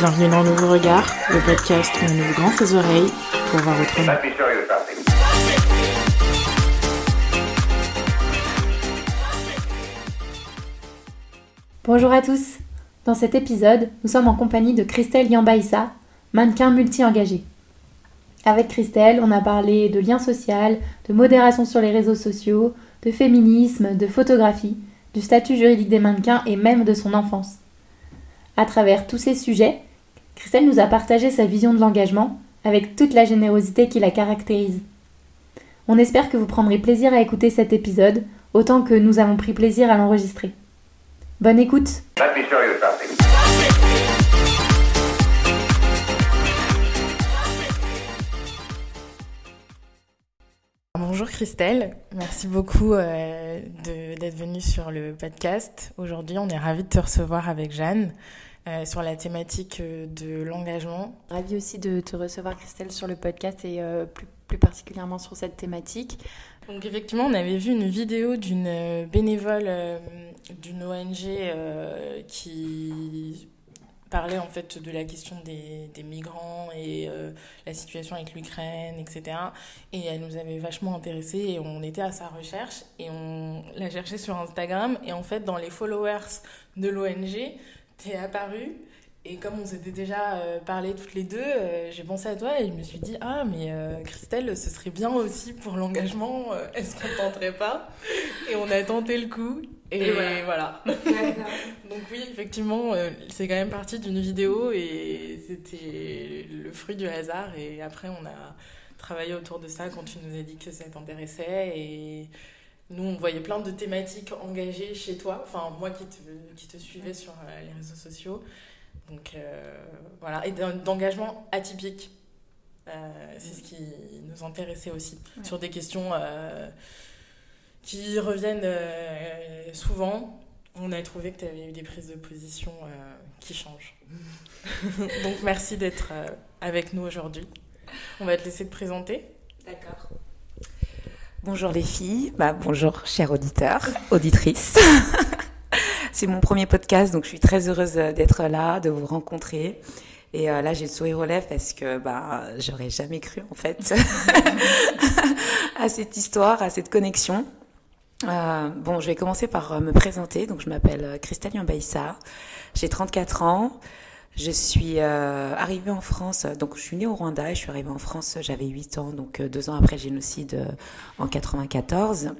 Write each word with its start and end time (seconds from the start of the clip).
Bienvenue 0.00 0.30
dans 0.30 0.42
Nouveau 0.42 0.72
Regard, 0.72 1.04
le 1.28 1.44
podcast 1.44 1.92
où 2.00 2.06
on 2.06 2.18
ouvre 2.20 2.32
grand 2.32 2.50
ses 2.52 2.74
oreilles 2.74 3.10
pour 3.50 3.60
voir 3.60 3.76
autrement. 3.78 4.12
Bonjour 11.84 12.10
à 12.10 12.22
tous. 12.22 12.60
Dans 13.04 13.12
cet 13.12 13.34
épisode, 13.34 13.90
nous 14.02 14.08
sommes 14.08 14.28
en 14.28 14.34
compagnie 14.34 14.72
de 14.72 14.84
Christelle 14.84 15.30
Yambaïssa, 15.30 15.90
mannequin 16.32 16.70
multi-engagé. 16.70 17.44
Avec 18.46 18.68
Christelle, 18.68 19.20
on 19.22 19.30
a 19.30 19.42
parlé 19.42 19.90
de 19.90 20.00
lien 20.00 20.18
social, 20.18 20.78
de 21.10 21.12
modération 21.12 21.66
sur 21.66 21.82
les 21.82 21.90
réseaux 21.90 22.14
sociaux, 22.14 22.72
de 23.02 23.10
féminisme, 23.10 23.98
de 23.98 24.06
photographie, 24.06 24.78
du 25.12 25.20
statut 25.20 25.56
juridique 25.56 25.90
des 25.90 26.00
mannequins 26.00 26.42
et 26.46 26.56
même 26.56 26.84
de 26.84 26.94
son 26.94 27.12
enfance. 27.12 27.56
À 28.56 28.64
travers 28.64 29.06
tous 29.06 29.18
ces 29.18 29.34
sujets, 29.34 29.82
Christelle 30.40 30.64
nous 30.64 30.80
a 30.80 30.86
partagé 30.86 31.30
sa 31.30 31.44
vision 31.44 31.74
de 31.74 31.78
l'engagement 31.78 32.40
avec 32.64 32.96
toute 32.96 33.12
la 33.12 33.26
générosité 33.26 33.90
qui 33.90 34.00
la 34.00 34.10
caractérise. 34.10 34.80
On 35.86 35.98
espère 35.98 36.30
que 36.30 36.38
vous 36.38 36.46
prendrez 36.46 36.78
plaisir 36.78 37.12
à 37.12 37.20
écouter 37.20 37.50
cet 37.50 37.74
épisode 37.74 38.24
autant 38.54 38.80
que 38.80 38.94
nous 38.94 39.18
avons 39.18 39.36
pris 39.36 39.52
plaisir 39.52 39.90
à 39.90 39.98
l'enregistrer. 39.98 40.52
Bonne 41.42 41.58
écoute 41.58 41.90
Bonjour 50.98 51.28
Christelle, 51.28 51.96
merci 52.16 52.46
beaucoup 52.46 52.94
euh, 52.94 53.60
d'être 53.84 54.36
venue 54.36 54.62
sur 54.62 54.90
le 54.90 55.12
podcast. 55.12 55.92
Aujourd'hui, 55.98 56.38
on 56.38 56.48
est 56.48 56.56
ravis 56.56 56.84
de 56.84 56.88
te 56.88 56.98
recevoir 56.98 57.50
avec 57.50 57.72
Jeanne 57.72 58.14
euh, 58.68 58.84
sur 58.84 59.02
la 59.02 59.16
thématique 59.16 59.80
euh, 59.80 60.06
de 60.06 60.42
l'engagement. 60.42 61.14
Ravi 61.28 61.56
aussi 61.56 61.78
de 61.78 62.00
te 62.00 62.16
recevoir 62.16 62.56
Christelle 62.56 62.90
sur 62.92 63.06
le 63.06 63.16
podcast 63.16 63.64
et 63.64 63.80
plus, 64.14 64.26
plus, 64.48 64.58
particulièrement 64.58 65.18
sur 65.18 65.36
cette 65.36 65.56
thématique. 65.56 66.18
Donc 66.68 66.84
effectivement, 66.84 67.24
on 67.24 67.34
avait 67.34 67.56
vu 67.56 67.72
une 67.72 67.88
vidéo 67.88 68.36
d'une 68.36 69.06
bénévole 69.06 69.68
d'une 70.62 70.82
ONG 70.84 72.26
qui 72.28 73.48
parlait 74.10 74.38
en 74.38 74.48
fait 74.48 74.82
de 74.82 74.90
la 74.90 75.04
question 75.04 75.36
des, 75.44 75.88
des 75.94 76.02
migrants 76.02 76.68
et 76.74 77.08
euh, 77.08 77.30
la 77.64 77.72
situation 77.72 78.16
avec 78.16 78.34
l'Ukraine, 78.34 78.96
etc. 78.98 79.36
Et 79.92 80.04
elle 80.04 80.20
nous 80.20 80.36
avait 80.36 80.58
vachement 80.58 80.96
intéressés 80.96 81.38
et 81.38 81.60
on 81.60 81.82
était 81.82 82.02
à 82.02 82.12
sa 82.12 82.26
recherche 82.28 82.82
et 82.98 83.08
on 83.08 83.62
l'a 83.76 83.88
cherché 83.88 84.18
sur 84.18 84.36
Instagram 84.36 84.98
et 85.06 85.12
en 85.12 85.22
fait 85.22 85.40
dans 85.40 85.56
les 85.56 85.70
followers 85.70 86.42
de 86.76 86.88
l'ONG, 86.88 87.52
t'es 88.02 88.16
apparu 88.16 88.76
et 89.26 89.36
comme 89.36 89.60
on 89.60 89.66
s'était 89.66 89.90
déjà 89.90 90.36
euh, 90.36 90.60
parlé 90.60 90.94
toutes 90.94 91.12
les 91.12 91.24
deux, 91.24 91.36
euh, 91.38 91.90
j'ai 91.92 92.04
pensé 92.04 92.26
à 92.28 92.36
toi 92.36 92.58
et 92.58 92.66
je 92.66 92.72
me 92.72 92.82
suis 92.82 92.98
dit 92.98 93.18
Ah, 93.20 93.44
mais 93.44 93.70
euh, 93.70 94.02
Christelle, 94.02 94.56
ce 94.56 94.70
serait 94.70 94.90
bien 94.90 95.10
aussi 95.10 95.52
pour 95.52 95.76
l'engagement, 95.76 96.54
est-ce 96.74 96.94
qu'on 96.94 97.14
tenterait 97.16 97.52
pas? 97.52 97.90
Et 98.50 98.56
on 98.56 98.70
a 98.70 98.82
tenté 98.82 99.18
le 99.18 99.28
coup 99.28 99.60
et, 99.92 100.12
voilà. 100.44 100.82
Donc, 100.86 101.98
oui, 102.12 102.24
effectivement, 102.30 102.92
c'est 103.28 103.48
quand 103.48 103.56
même 103.56 103.70
parti 103.70 103.98
d'une 103.98 104.20
vidéo 104.20 104.70
et 104.70 105.42
c'était 105.48 106.46
le 106.48 106.70
fruit 106.70 106.94
du 106.94 107.08
hasard. 107.08 107.50
Et 107.58 107.82
après, 107.82 108.08
on 108.08 108.24
a 108.24 108.54
travaillé 108.98 109.34
autour 109.34 109.58
de 109.58 109.66
ça 109.66 109.88
quand 109.88 110.04
tu 110.04 110.18
nous 110.24 110.38
as 110.38 110.42
dit 110.42 110.56
que 110.56 110.70
ça 110.70 110.84
t'intéressait 110.84 111.72
et. 111.76 112.28
Nous, 112.90 113.04
on 113.04 113.16
voyait 113.16 113.40
plein 113.40 113.60
de 113.60 113.70
thématiques 113.70 114.32
engagées 114.42 114.94
chez 114.94 115.16
toi, 115.16 115.44
enfin 115.46 115.70
moi 115.78 115.90
qui 115.90 116.04
te, 116.04 116.22
qui 116.56 116.66
te 116.66 116.76
suivais 116.76 117.14
sur 117.14 117.34
les 117.64 117.72
réseaux 117.72 117.94
sociaux. 117.94 118.42
Donc 119.10 119.32
euh, 119.34 119.84
voilà, 120.20 120.46
et 120.46 120.52
d'engagement 120.52 121.46
atypique. 121.52 122.10
Euh, 122.88 123.34
c'est 123.38 123.54
ce 123.54 123.62
qui 123.62 123.76
nous 124.24 124.44
intéressait 124.44 124.90
aussi, 124.90 125.18
sur 125.44 125.58
des 125.58 125.70
questions 125.70 126.10
euh, 126.12 126.68
qui 127.82 128.18
reviennent 128.18 128.66
souvent. 129.74 130.40
On 130.74 130.92
a 130.92 131.02
trouvé 131.02 131.32
que 131.32 131.40
tu 131.40 131.44
avais 131.44 131.68
eu 131.68 131.72
des 131.72 131.82
prises 131.82 132.08
de 132.08 132.14
position 132.14 132.72
qui 133.40 133.54
changent. 133.54 133.96
Donc 134.98 135.42
merci 135.42 135.76
d'être 135.76 136.12
avec 136.60 136.92
nous 136.92 137.02
aujourd'hui. 137.02 137.46
On 138.20 138.24
va 138.24 138.36
te 138.36 138.44
laisser 138.44 138.66
te 138.66 138.70
présenter. 138.70 139.26
D'accord. 139.66 140.08
Bonjour 141.42 141.72
les 141.72 141.82
filles, 141.82 142.32
bah, 142.36 142.52
bonjour 142.52 143.06
chers 143.06 143.30
auditeurs, 143.30 143.86
auditrices. 144.10 144.78
C'est 146.12 146.26
mon 146.26 146.40
premier 146.40 146.66
podcast, 146.66 147.12
donc 147.12 147.24
je 147.24 147.28
suis 147.28 147.40
très 147.40 147.68
heureuse 147.68 147.94
d'être 147.94 148.42
là, 148.44 148.80
de 148.80 148.90
vous 148.90 149.06
rencontrer. 149.06 149.80
Et 150.32 150.50
euh, 150.50 150.62
là, 150.62 150.74
j'ai 150.74 150.84
le 150.84 150.90
sourire 150.90 151.18
aux 151.18 151.24
lèvres 151.24 151.46
parce 151.48 151.72
que 151.72 151.98
bah, 151.98 152.44
j'aurais 152.58 152.90
jamais 152.90 153.20
cru 153.20 153.42
en 153.50 153.54
fait 153.54 153.94
à 155.78 155.88
cette 155.88 156.16
histoire, 156.16 156.62
à 156.62 156.70
cette 156.70 156.90
connexion. 156.90 157.46
Euh, 158.28 158.68
bon, 158.68 159.00
je 159.00 159.06
vais 159.06 159.14
commencer 159.14 159.46
par 159.46 159.72
euh, 159.72 159.80
me 159.80 159.92
présenter. 159.92 160.46
Donc, 160.46 160.60
je 160.60 160.68
m'appelle 160.68 161.04
euh, 161.04 161.18
Christelle 161.18 161.54
Yambaïssa. 161.54 162.16
J'ai 162.74 162.88
34 162.88 163.42
ans. 163.42 163.80
Je 164.36 164.50
suis 164.50 164.98
euh, 164.98 165.54
arrivée 165.56 165.90
en 165.90 166.00
France, 166.00 166.46
donc 166.58 166.76
je 166.76 166.80
suis 166.80 166.96
née 166.96 167.06
au 167.06 167.14
Rwanda 167.14 167.50
et 167.50 167.54
je 167.54 167.60
suis 167.60 167.70
arrivée 167.70 167.90
en 167.90 167.98
France, 167.98 168.38
j'avais 168.40 168.66
8 168.66 168.98
ans, 168.98 169.10
donc 169.10 169.42
deux 169.42 169.68
ans 169.68 169.74
après 169.74 169.96
le 169.96 170.02
génocide 170.02 170.66
en 171.18 171.26
94. 171.26 172.32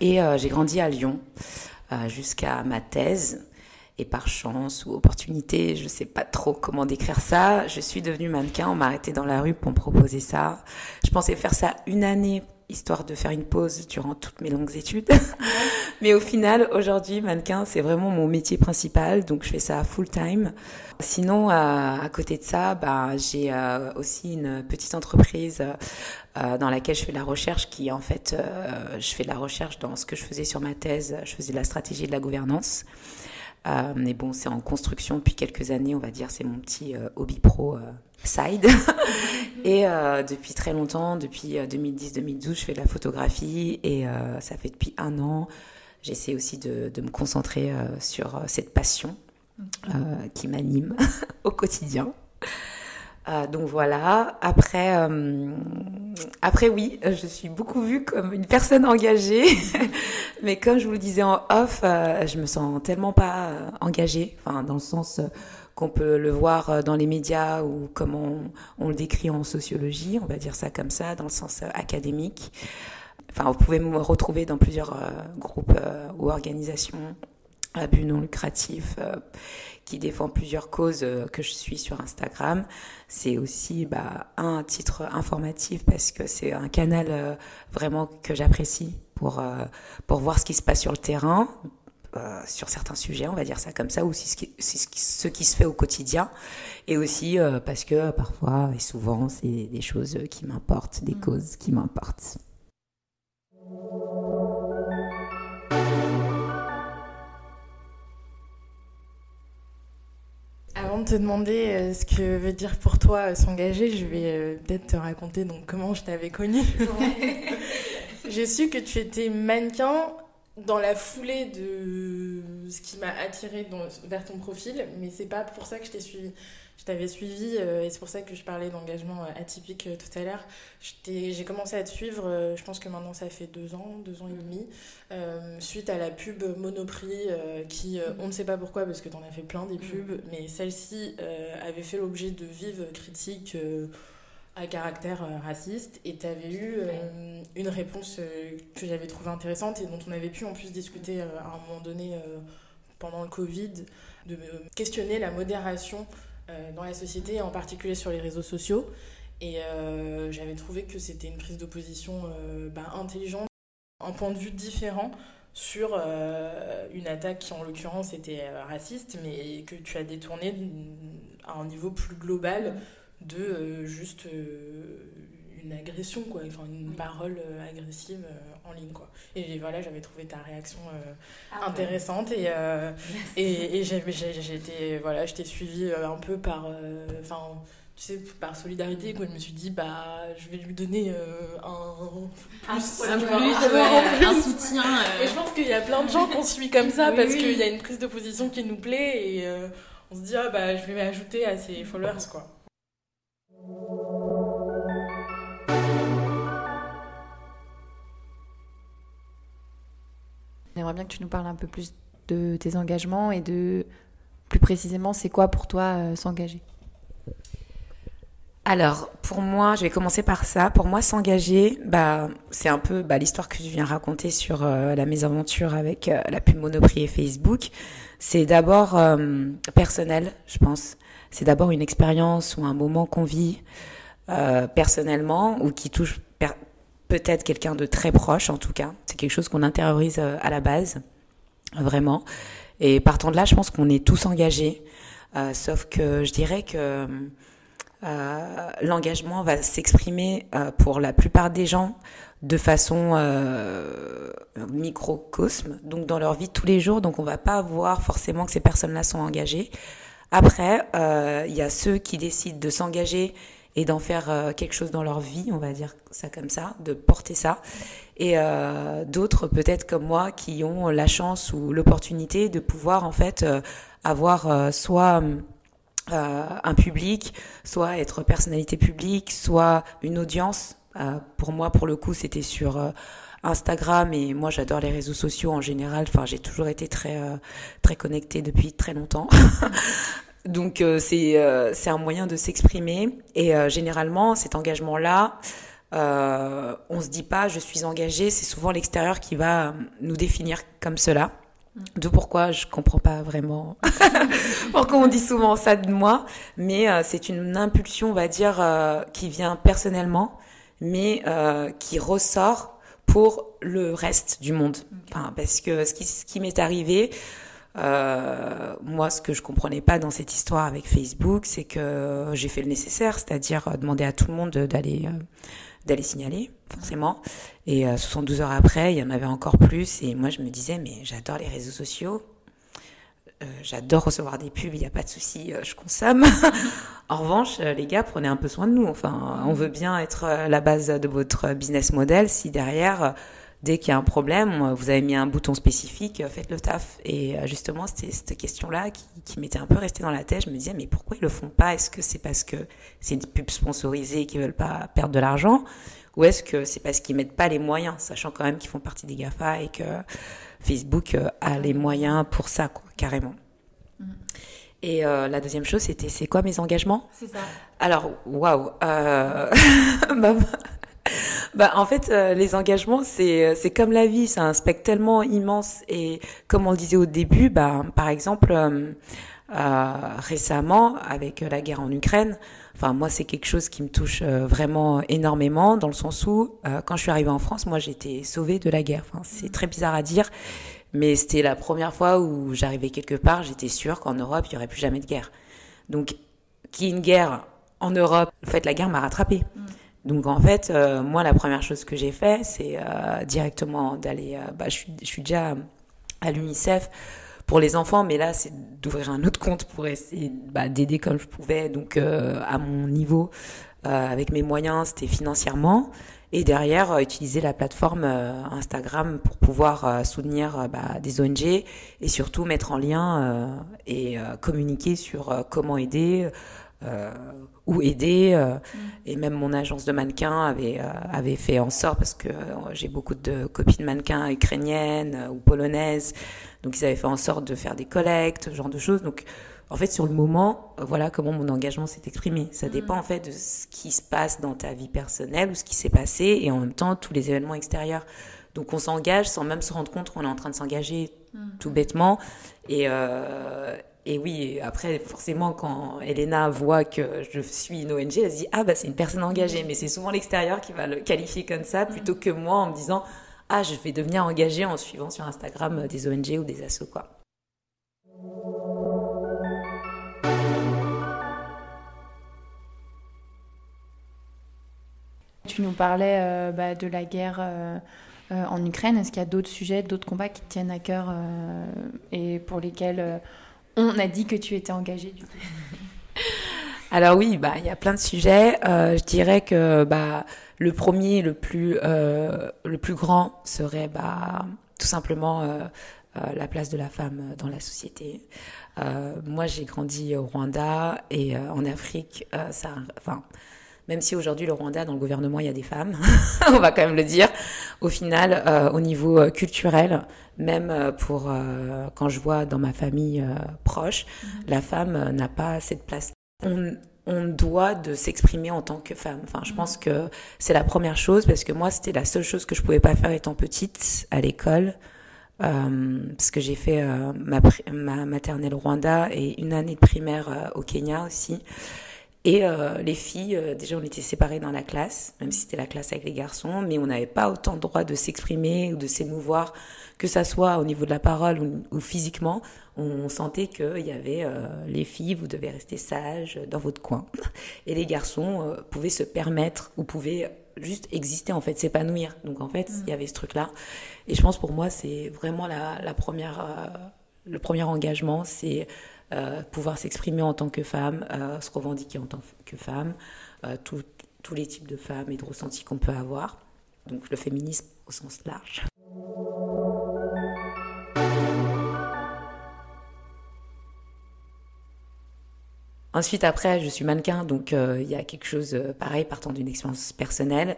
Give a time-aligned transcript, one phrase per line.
[0.00, 1.20] Et j'ai grandi à Lyon.
[1.92, 3.48] Euh, jusqu'à ma thèse.
[3.98, 8.00] Et par chance ou opportunité, je ne sais pas trop comment décrire ça, je suis
[8.00, 8.68] devenue mannequin.
[8.70, 10.64] On m'a arrêté dans la rue pour me proposer ça.
[11.04, 14.76] Je pensais faire ça une année histoire de faire une pause durant toutes mes longues
[14.76, 15.08] études.
[16.02, 20.08] Mais au final, aujourd'hui, mannequin, c'est vraiment mon métier principal, donc je fais ça full
[20.08, 20.52] time.
[20.98, 25.62] Sinon, euh, à côté de ça, bah, j'ai euh, aussi une petite entreprise
[26.38, 28.36] euh, dans laquelle je fais de la recherche, qui en fait,
[28.98, 31.16] je fais de la recherche dans ce que je faisais sur ma thèse.
[31.24, 32.84] Je faisais de la stratégie de la gouvernance.
[33.96, 37.40] mais bon, c'est en construction depuis quelques années, on va dire, c'est mon petit hobby
[37.40, 37.78] pro
[38.24, 38.66] side.
[39.64, 44.56] et euh, depuis très longtemps, depuis 2010-2012, je fais de la photographie et euh, ça
[44.56, 45.48] fait depuis un an.
[46.02, 49.16] J'essaie aussi de, de, me concentrer euh, sur cette passion
[50.34, 50.96] qui m'anime
[51.44, 52.14] au quotidien.
[53.52, 54.38] donc voilà.
[54.40, 54.96] Après,
[56.40, 59.44] après oui, je suis beaucoup vue comme une personne engagée,
[60.42, 63.50] mais comme je vous le disais en off, je me sens tellement pas
[63.82, 65.20] engagée, enfin dans le sens
[65.80, 68.42] qu'on peut le voir euh, dans les médias ou comment
[68.78, 71.68] on, le décrit en sociologie, on va dire ça comme ça, dans le sens euh,
[71.72, 72.52] académique.
[73.30, 75.72] Enfin, vous pouvez me retrouver dans plusieurs euh, groupes
[76.18, 76.98] ou organisations
[77.72, 78.96] à but non lucratif
[79.84, 82.64] qui défendent plusieurs causes que je suis sur Instagram.
[83.06, 87.38] C'est aussi bah, un titre informatif parce que c'est un canal
[87.72, 89.40] vraiment que j'apprécie pour,
[90.08, 91.48] pour voir ce qui se passe sur le terrain,
[92.16, 95.28] euh, sur certains sujets, on va dire ça comme ça, ou c'est ce qui, ce
[95.28, 96.28] qui se fait au quotidien,
[96.88, 101.20] et aussi euh, parce que parfois et souvent c'est des choses qui m'importent, des mm.
[101.20, 102.38] causes qui m'importent.
[110.74, 114.88] Avant de te demander euh, ce que veut dire pour toi s'engager, je vais peut-être
[114.88, 116.64] te raconter donc comment je t'avais connue.
[118.28, 120.12] J'ai su que tu étais mannequin
[120.56, 123.66] dans la foulée de ce qui m'a attiré
[124.04, 126.32] vers ton profil, mais c'est pas pour ça que je t'ai suivi.
[126.78, 130.18] Je t'avais suivi, euh, et c'est pour ça que je parlais d'engagement euh, atypique tout
[130.18, 130.42] à l'heure.
[131.04, 134.28] J'ai commencé à te suivre, je pense que maintenant ça fait deux ans, deux ans
[134.28, 134.66] et demi,
[135.60, 137.28] suite à la pub Monoprix,
[137.68, 140.22] qui, on ne sait pas pourquoi, parce que tu en as fait plein des pubs,
[140.30, 141.16] mais celle-ci
[141.62, 143.58] avait fait l'objet de vives critiques
[144.56, 149.30] à caractère euh, raciste et tu avais eu euh, une réponse euh, que j'avais trouvée
[149.30, 152.20] intéressante et dont on avait pu en plus discuter à un moment donné
[152.98, 153.72] pendant le Covid,
[154.26, 154.36] de
[154.74, 156.06] questionner la modération
[156.74, 158.90] dans la société, en particulier sur les réseaux sociaux.
[159.40, 159.60] Et
[160.30, 162.24] j'avais trouvé que c'était une prise d'opposition
[162.74, 163.48] bah, intelligente,
[164.00, 165.10] un point de vue différent
[165.54, 165.94] sur
[166.92, 170.54] une attaque qui en l'occurrence était raciste, mais que tu as détourné
[171.46, 172.76] à un niveau plus global
[173.22, 174.96] de euh, juste euh,
[175.62, 178.24] une agression, quoi, enfin une parole euh, agressive
[178.64, 178.92] en ligne.
[178.92, 179.08] Quoi.
[179.36, 180.78] Et voilà, j'avais trouvé ta réaction
[181.52, 182.48] ah intéressante et,
[183.36, 186.66] et, et j'ai voilà, je t'ai suivi un peu par.
[187.20, 187.60] Enfin,
[187.96, 191.12] tu sais, par solidarité, quoi, je me suis dit, bah, je vais lui donner
[191.62, 192.80] un plus, un,
[194.40, 194.82] soutien.
[195.22, 197.58] Et je pense qu'il y a plein de gens qu'on suit comme ça parce qu'il
[197.58, 199.48] y a une prise de position qui nous plaît et
[200.10, 202.48] on se dit, ah, bah, je vais m'ajouter à ses followers, quoi.
[210.76, 211.94] J'aimerais bien que tu nous parles un peu plus
[212.28, 213.86] de tes engagements et de
[214.48, 216.62] plus précisément, c'est quoi pour toi euh, s'engager?
[218.70, 220.70] Alors, pour moi, je vais commencer par ça.
[220.70, 224.94] Pour moi, s'engager, bah, c'est un peu bah, l'histoire que je viens raconter sur euh,
[224.94, 227.70] la mésaventure avec euh, la pub Monoprix et Facebook.
[228.18, 229.00] C'est d'abord
[229.74, 230.98] personnel, je pense.
[231.30, 233.62] C'est d'abord une expérience ou un moment qu'on vit
[234.74, 236.20] personnellement ou qui touche
[237.10, 238.94] peut-être quelqu'un de très proche en tout cas.
[239.04, 241.02] C'est quelque chose qu'on intériorise euh, à la base,
[241.76, 242.24] vraiment.
[242.78, 244.82] Et partant de là, je pense qu'on est tous engagés.
[245.36, 247.06] Euh, sauf que je dirais que
[248.02, 251.96] euh, l'engagement va s'exprimer euh, pour la plupart des gens
[252.42, 254.32] de façon euh,
[254.70, 257.00] microcosme, donc dans leur vie tous les jours.
[257.00, 259.70] Donc on va pas voir forcément que ces personnes-là sont engagées.
[260.30, 260.86] Après,
[261.48, 263.34] il y a ceux qui décident de s'engager
[263.76, 266.74] et d'en faire euh, quelque chose dans leur vie, on va dire ça comme ça,
[266.80, 267.62] de porter ça.
[268.16, 273.12] Et euh, d'autres, peut-être comme moi, qui ont la chance ou l'opportunité de pouvoir en
[273.12, 273.60] fait euh,
[274.02, 275.22] avoir soit
[276.14, 277.34] un public,
[277.64, 280.76] soit être personnalité publique, soit une audience.
[281.36, 282.92] pour moi, pour le coup, c'était sur
[283.42, 286.06] Instagram et moi j'adore les réseaux sociaux en général.
[286.08, 287.18] Enfin, j'ai toujours été très
[287.82, 289.28] très connectée depuis très longtemps.
[290.46, 295.38] Donc euh, c'est euh, c'est un moyen de s'exprimer et euh, généralement cet engagement là
[295.92, 300.60] euh, on se dit pas je suis engagé c'est souvent l'extérieur qui va nous définir
[300.80, 301.32] comme cela
[301.96, 303.76] de pourquoi je comprends pas vraiment
[304.72, 306.26] pourquoi on dit souvent ça de moi
[306.56, 308.60] mais c'est une impulsion on va dire
[309.12, 310.36] qui vient personnellement
[310.80, 311.22] mais
[311.78, 314.78] qui ressort pour le reste du monde.
[315.10, 317.10] Enfin, parce que ce qui ce qui m'est arrivé
[317.78, 322.48] euh, moi, ce que je comprenais pas dans cette histoire avec Facebook, c'est que j'ai
[322.48, 325.22] fait le nécessaire, c'est-à-dire euh, demander à tout le monde d'aller euh,
[325.86, 327.22] d'aller signaler, forcément.
[327.66, 330.02] Et 72 heures après, il y en avait encore plus.
[330.02, 332.22] Et moi, je me disais, mais j'adore les réseaux sociaux.
[333.62, 336.24] j'adore recevoir des pubs, il n'y a pas de souci, je consomme.
[337.08, 338.86] en revanche, les gars, prenez un peu soin de nous.
[338.86, 343.14] Enfin, on veut bien être la base de votre business model si derrière
[343.62, 346.98] dès qu'il y a un problème, vous avez mis un bouton spécifique, faites le taf.
[347.04, 350.44] Et euh, justement, c'était cette question-là qui, qui m'était un peu restée dans la tête.
[350.44, 351.74] Je me disais, mais pourquoi ils le font pas?
[351.74, 352.56] Est-ce que c'est parce que
[353.00, 355.64] c'est une pub sponsorisée et qu'ils veulent pas perdre de l'argent?
[356.16, 358.80] Ou est-ce que c'est parce qu'ils mettent pas les moyens, sachant quand même qu'ils font
[358.80, 359.84] partie des GAFA et que
[360.60, 363.34] Facebook euh, a les moyens pour ça, quoi, carrément.
[363.98, 364.04] Mm.
[364.82, 367.08] Et euh, la deuxième chose, c'était c'est quoi mes engagements?
[367.12, 367.38] C'est ça.
[367.78, 368.70] Alors, waouh.
[368.82, 369.50] Euh...
[370.16, 370.34] bah,
[371.54, 374.84] bah, en fait, euh, les engagements, c'est euh, c'est comme la vie, c'est un spectre
[374.84, 375.82] tellement immense.
[375.88, 378.92] Et comme on le disait au début, bah, par exemple, euh,
[380.18, 382.38] récemment, avec la guerre en Ukraine,
[382.76, 386.54] enfin moi, c'est quelque chose qui me touche vraiment énormément, dans le sens où,
[386.86, 389.02] quand je suis arrivée en France, moi, j'étais sauvée de la guerre.
[389.10, 390.30] Enfin, c'est très bizarre à dire,
[390.92, 394.56] mais c'était la première fois où j'arrivais quelque part, j'étais sûre qu'en Europe, il y
[394.56, 395.32] aurait plus jamais de guerre.
[395.88, 396.14] Donc,
[396.70, 397.44] qu'il y ait une guerre
[397.80, 399.42] en Europe, en fait, la guerre m'a rattrapée.
[399.56, 399.66] Mm.
[400.04, 404.36] Donc en fait, euh, moi la première chose que j'ai fait, c'est euh, directement d'aller,
[404.36, 405.56] euh, bah, je, suis, je suis déjà
[406.22, 406.90] à l'UNICEF
[407.46, 411.18] pour les enfants, mais là c'est d'ouvrir un autre compte pour essayer bah, d'aider comme
[411.18, 413.30] je pouvais, donc à mon niveau,
[413.82, 415.90] avec mes moyens, c'était financièrement.
[416.32, 422.70] Et derrière, utiliser la plateforme Instagram pour pouvoir soutenir bah, des ONG et surtout mettre
[422.70, 426.30] en lien et communiquer sur comment aider, euh,
[427.66, 428.32] ou aider.
[428.34, 428.78] Euh, mm.
[429.06, 432.28] Et même mon agence de mannequins avait, euh, avait fait en sorte, parce que
[432.72, 436.12] j'ai beaucoup de copines mannequins ukrainiennes ou polonaises,
[436.62, 439.02] donc ils avaient fait en sorte de faire des collectes, ce genre de choses.
[439.02, 439.24] Donc
[439.70, 442.48] en fait, sur le moment, voilà comment mon engagement s'est exprimé.
[442.50, 442.70] Ça mm.
[442.70, 445.74] dépend en fait de ce qui se passe dans ta vie personnelle ou ce qui
[445.74, 448.04] s'est passé, et en même temps tous les événements extérieurs.
[448.54, 451.38] Donc on s'engage sans même se rendre compte qu'on est en train de s'engager mm.
[451.60, 452.18] tout bêtement.
[452.68, 453.76] Et, euh,
[454.06, 458.46] et oui, après, forcément, quand Elena voit que je suis une ONG, elle se dit
[458.52, 459.62] Ah, bah, c'est une personne engagée.
[459.64, 462.74] Mais c'est souvent l'extérieur qui va le qualifier comme ça, plutôt que moi en me
[462.74, 463.04] disant
[463.50, 467.10] Ah, je vais devenir engagée en suivant sur Instagram des ONG ou des assos, quoi.
[475.46, 477.78] Tu nous parlais euh, bah, de la guerre euh,
[478.32, 478.96] euh, en Ukraine.
[478.96, 481.12] Est-ce qu'il y a d'autres sujets, d'autres combats qui te tiennent à cœur
[482.12, 483.20] et pour lesquels
[483.76, 485.30] on a dit que tu étais engagée du coup.
[486.90, 488.58] Alors oui, bah il y a plein de sujets.
[488.66, 490.26] Euh, je dirais que bah
[490.58, 494.44] le premier, le plus euh, le plus grand serait bah
[494.78, 495.60] tout simplement euh,
[496.34, 498.26] la place de la femme dans la société.
[499.24, 503.22] moi, j'ai grandi au Rwanda et en Afrique, ça, enfin
[503.90, 505.98] même si aujourd'hui le Rwanda dans le gouvernement il y a des femmes,
[506.48, 507.28] on va quand même le dire.
[507.80, 510.06] Au final, euh, au niveau euh, culturel,
[510.38, 511.30] même euh, pour
[511.96, 513.22] quand je vois dans ma famille
[513.64, 514.30] proche, mhm.
[514.46, 516.12] la femme n'a pas cette place.
[516.44, 519.20] On, on doit de s'exprimer en tant que femme.
[519.24, 519.56] Enfin, je mhm.
[519.56, 522.62] pense que c'est la première chose parce que moi c'était la seule chose que je
[522.62, 524.74] pouvais pas faire étant petite à l'école.
[525.38, 526.80] parce que j'ai fait
[527.16, 527.40] ma,
[527.72, 531.42] ma maternelle au Rwanda et une année de primaire au Kenya aussi.
[532.24, 535.56] Et euh, les filles, euh, déjà on était séparés dans la classe, même si c'était
[535.56, 538.76] la classe avec les garçons, mais on n'avait pas autant de droit de s'exprimer ou
[538.76, 539.54] de s'émouvoir,
[539.96, 542.42] que ça soit au niveau de la parole ou, physiquement.
[542.76, 547.06] On, sentait qu'il y avait euh, les filles, vous devez rester sages dans votre coin.
[547.66, 552.16] Et les garçons pouvaient se permettre ou pouvaient juste exister en fait, s'épanouir.
[552.24, 553.50] Donc en fait, il y avait ce truc-là.
[554.08, 556.70] Et je pense pour moi, c'est vraiment la, la première,
[557.24, 558.66] le premier engagement, c'est
[559.12, 562.94] euh, pouvoir s'exprimer en tant que femme, euh, se revendiquer en tant que femme,
[563.44, 566.38] euh, tous les types de femmes et de ressentis qu'on peut avoir.
[566.86, 568.64] Donc le féminisme au sens large.
[575.92, 579.92] Ensuite, après, je suis mannequin, donc il y a quelque chose pareil, partant d'une expérience
[579.92, 580.56] personnelle.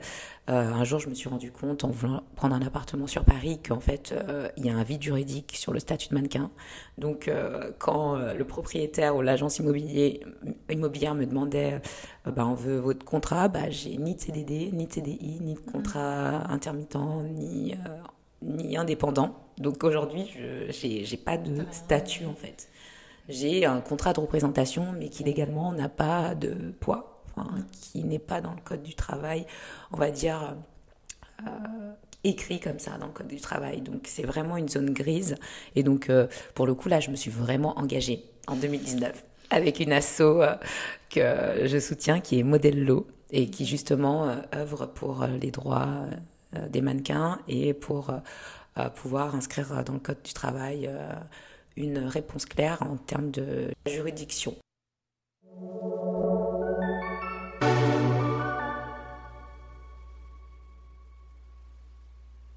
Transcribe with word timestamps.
Euh, 0.50 0.72
un 0.72 0.82
jour, 0.82 0.98
je 0.98 1.08
me 1.08 1.14
suis 1.14 1.28
rendu 1.28 1.52
compte, 1.52 1.84
en 1.84 1.90
voulant 1.90 2.24
prendre 2.34 2.54
un 2.56 2.62
appartement 2.62 3.06
sur 3.06 3.24
Paris, 3.24 3.60
qu'en 3.66 3.78
fait, 3.78 4.12
euh, 4.12 4.48
il 4.56 4.66
y 4.66 4.70
a 4.70 4.74
un 4.74 4.82
vide 4.82 5.02
juridique 5.02 5.54
sur 5.56 5.72
le 5.72 5.78
statut 5.78 6.08
de 6.08 6.14
mannequin. 6.14 6.50
Donc, 6.98 7.28
euh, 7.28 7.70
quand 7.78 8.16
le 8.16 8.44
propriétaire 8.44 9.14
ou 9.14 9.22
l'agence 9.22 9.58
immobilière 9.58 11.14
me 11.14 11.24
demandait, 11.24 11.80
bah, 12.24 12.46
on 12.46 12.54
veut 12.54 12.78
votre 12.78 13.04
contrat, 13.04 13.48
bah, 13.48 13.70
j'ai 13.70 13.96
ni 13.96 14.16
de 14.16 14.20
CDD, 14.20 14.70
ni 14.72 14.86
de 14.86 14.92
CDI, 14.92 15.38
ni 15.40 15.54
de 15.54 15.60
contrat 15.60 16.50
intermittent, 16.50 16.96
ni, 17.36 17.74
ni 18.42 18.76
indépendant. 18.76 19.36
Donc, 19.58 19.84
aujourd'hui, 19.84 20.28
je 20.34 20.86
n'ai 20.86 21.16
pas 21.18 21.36
de 21.36 21.64
statut, 21.70 22.24
en 22.26 22.34
fait. 22.34 22.68
J'ai 23.28 23.64
un 23.64 23.80
contrat 23.80 24.12
de 24.12 24.20
représentation, 24.20 24.92
mais 24.98 25.08
qui 25.08 25.24
légalement 25.24 25.72
n'a 25.72 25.88
pas 25.88 26.34
de 26.34 26.72
poids 26.80 27.12
qui 27.80 28.04
n'est 28.04 28.18
pas 28.18 28.40
dans 28.40 28.52
le 28.52 28.60
code 28.62 28.82
du 28.82 28.94
travail, 28.94 29.46
on 29.92 29.96
va 29.96 30.10
dire 30.10 30.56
euh, 31.40 31.92
écrit 32.24 32.60
comme 32.60 32.78
ça 32.78 32.98
dans 32.98 33.06
le 33.06 33.12
code 33.12 33.28
du 33.28 33.40
travail. 33.40 33.80
Donc 33.80 34.02
c'est 34.06 34.24
vraiment 34.24 34.56
une 34.56 34.68
zone 34.68 34.90
grise. 34.90 35.36
Et 35.74 35.82
donc 35.82 36.10
euh, 36.10 36.26
pour 36.54 36.66
le 36.66 36.74
coup 36.74 36.88
là, 36.88 37.00
je 37.00 37.10
me 37.10 37.16
suis 37.16 37.30
vraiment 37.30 37.78
engagée 37.78 38.24
en 38.46 38.56
2019 38.56 39.24
avec 39.50 39.80
une 39.80 39.92
asso 39.92 40.20
euh, 40.20 40.54
que 41.10 41.66
je 41.66 41.78
soutiens 41.78 42.20
qui 42.20 42.38
est 42.38 42.42
Modello 42.42 43.06
et 43.30 43.48
qui 43.48 43.66
justement 43.66 44.28
œuvre 44.54 44.86
pour 44.86 45.24
les 45.40 45.50
droits 45.50 46.04
des 46.68 46.82
mannequins 46.82 47.38
et 47.48 47.72
pour 47.72 48.12
pouvoir 48.94 49.34
inscrire 49.34 49.82
dans 49.84 49.94
le 49.94 50.00
code 50.00 50.20
du 50.22 50.34
travail 50.34 50.86
une 51.76 51.98
réponse 51.98 52.46
claire 52.46 52.82
en 52.82 52.96
termes 52.96 53.30
de 53.30 53.70
juridiction. 53.86 54.54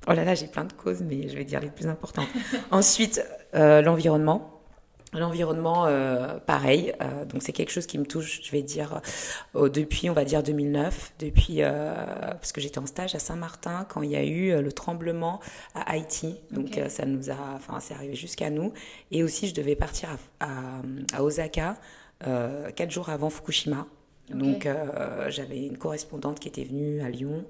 Oh 0.08 0.14
là 0.14 0.24
là, 0.24 0.36
j'ai 0.36 0.48
plein 0.48 0.66
de 0.66 0.74
causes, 0.74 1.02
mais 1.02 1.28
je 1.28 1.36
vais 1.36 1.46
dire 1.46 1.60
les 1.60 1.72
plus 1.72 1.88
importantes. 1.88 2.28
Ensuite, 2.72 3.24
euh, 3.56 3.82
l'environnement. 3.82 4.55
L'environnement, 5.16 5.86
euh, 5.86 6.38
pareil. 6.40 6.94
Euh, 7.02 7.26
donc 7.26 7.42
c'est 7.42 7.54
quelque 7.54 7.72
chose 7.72 7.86
qui 7.86 7.98
me 7.98 8.06
touche, 8.06 8.42
je 8.44 8.52
vais 8.52 8.62
dire, 8.62 9.02
depuis, 9.56 10.10
on 10.10 10.14
va 10.14 10.26
dire 10.26 10.44
2009, 10.44 11.14
depuis 11.20 11.62
parce 11.62 12.52
que 12.52 12.62
j'étais 12.62 12.80
en 12.80 12.86
stage 12.86 13.16
à 13.16 13.20
Saint-Martin 13.20 13.86
quand 13.90 14.02
il 14.02 14.12
y 14.12 14.16
a 14.16 14.24
eu 14.24 14.62
le 14.62 14.72
tremblement 14.72 15.40
à 15.74 15.92
Haïti. 15.92 16.36
Donc 16.52 16.80
ça 16.90 17.06
nous 17.06 17.30
a, 17.30 17.38
enfin, 17.56 17.80
c'est 17.80 17.94
arrivé 17.94 18.16
jusqu'à 18.16 18.50
nous. 18.50 18.74
Et 19.12 19.24
aussi, 19.24 19.48
je 19.48 19.54
devais 19.54 19.76
partir 19.76 20.10
à, 20.40 20.82
à, 21.14 21.24
Osaka 21.24 21.78
quatre 22.20 22.92
jours 22.92 23.10
avant 23.10 23.30
Fukushima. 23.30 23.88
Donc 24.30 24.68
j'avais 25.30 25.66
une 25.66 25.78
correspondante 25.78 26.40
qui 26.40 26.48
était 26.48 26.64
venue 26.64 27.02
à 27.02 27.10
Lyon 27.10 27.46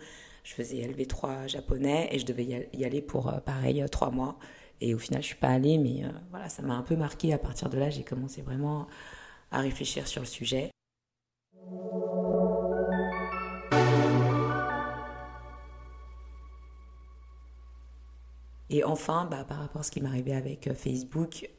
je 0.45 0.53
faisais 0.53 0.77
LV3 0.77 1.49
japonais 1.49 2.07
et 2.11 2.19
je 2.19 2.25
devais 2.25 2.67
y 2.71 2.85
aller 2.85 3.01
pour, 3.01 3.27
euh, 3.29 3.39
pareil, 3.39 3.81
euh, 3.81 3.87
trois 3.87 4.11
mois. 4.11 4.37
Et 4.81 4.93
au 4.93 4.97
final, 4.97 5.21
je 5.21 5.27
suis 5.27 5.35
pas 5.35 5.49
allée, 5.49 5.77
mais 5.77 6.03
euh, 6.03 6.09
voilà, 6.31 6.49
ça 6.49 6.61
m'a 6.61 6.75
un 6.75 6.81
peu 6.81 6.95
marqué. 6.95 7.33
À 7.33 7.37
partir 7.37 7.69
de 7.69 7.77
là, 7.77 7.89
j'ai 7.89 8.03
commencé 8.03 8.41
vraiment 8.41 8.87
à 9.51 9.59
réfléchir 9.59 10.07
sur 10.07 10.21
le 10.21 10.27
sujet. 10.27 10.71
Et 18.69 18.83
enfin, 18.83 19.25
bah, 19.25 19.45
par 19.45 19.59
rapport 19.59 19.81
à 19.81 19.83
ce 19.83 19.91
qui 19.91 20.01
m'arrivait 20.01 20.33
avec 20.33 20.73
Facebook, 20.73 21.49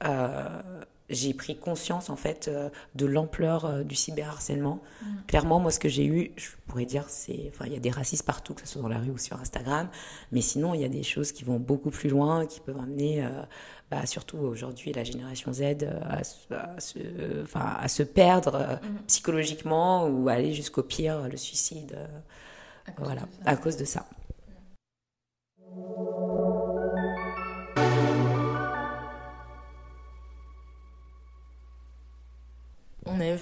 j'ai 1.09 1.35
pris 1.35 1.57
conscience 1.57 2.11
en 2.11 2.17
fait 2.17 2.49
euh, 2.49 2.69
de 2.95 3.07
l'ampleur 3.07 3.65
euh, 3.65 3.83
du 3.83 3.95
cyberharcèlement. 3.95 4.81
Mm. 5.03 5.07
Clairement, 5.29 5.61
moi, 5.61 5.71
ce 5.71 5.79
que 5.79 5.89
j'ai 5.89 6.05
eu, 6.05 6.33
je 6.37 6.49
pourrais 6.67 6.85
dire, 6.85 7.05
c'est, 7.09 7.51
enfin, 7.53 7.67
il 7.67 7.73
y 7.73 7.77
a 7.77 7.81
des 7.81 7.91
racistes 7.91 8.25
partout, 8.25 8.55
que 8.55 8.63
ce 8.63 8.67
soit 8.67 8.83
dans 8.83 8.89
la 8.89 8.99
rue 8.99 9.11
ou 9.11 9.19
sur 9.19 9.41
Instagram, 9.41 9.89
mais 10.33 10.41
sinon, 10.41 10.75
il 10.75 10.81
y 10.81 10.85
a 10.85 10.89
des 10.89 11.03
choses 11.03 11.33
qui 11.33 11.45
vont 11.45 11.59
beaucoup 11.59 11.91
plus 11.91 12.11
loin, 12.11 12.47
qui 12.47 12.61
peuvent 12.61 12.79
amener, 12.79 13.25
euh, 13.25 13.29
bah, 13.91 14.05
surtout 14.07 14.39
aujourd'hui, 14.39 14.93
la 14.93 15.05
génération 15.05 15.53
Z, 15.53 15.63
à, 16.03 16.25
se, 16.25 17.43
enfin, 17.43 17.77
à 17.79 17.89
se 17.89 18.03
perdre 18.03 18.81
mm. 18.83 19.07
psychologiquement 19.07 20.09
ou 20.09 20.29
aller 20.29 20.53
jusqu'au 20.53 20.83
pire, 20.83 21.29
le 21.29 21.37
suicide, 21.37 21.97
voilà, 22.99 23.23
à 23.45 23.57
cause 23.57 23.77
de 23.77 23.85
ça. 23.85 24.07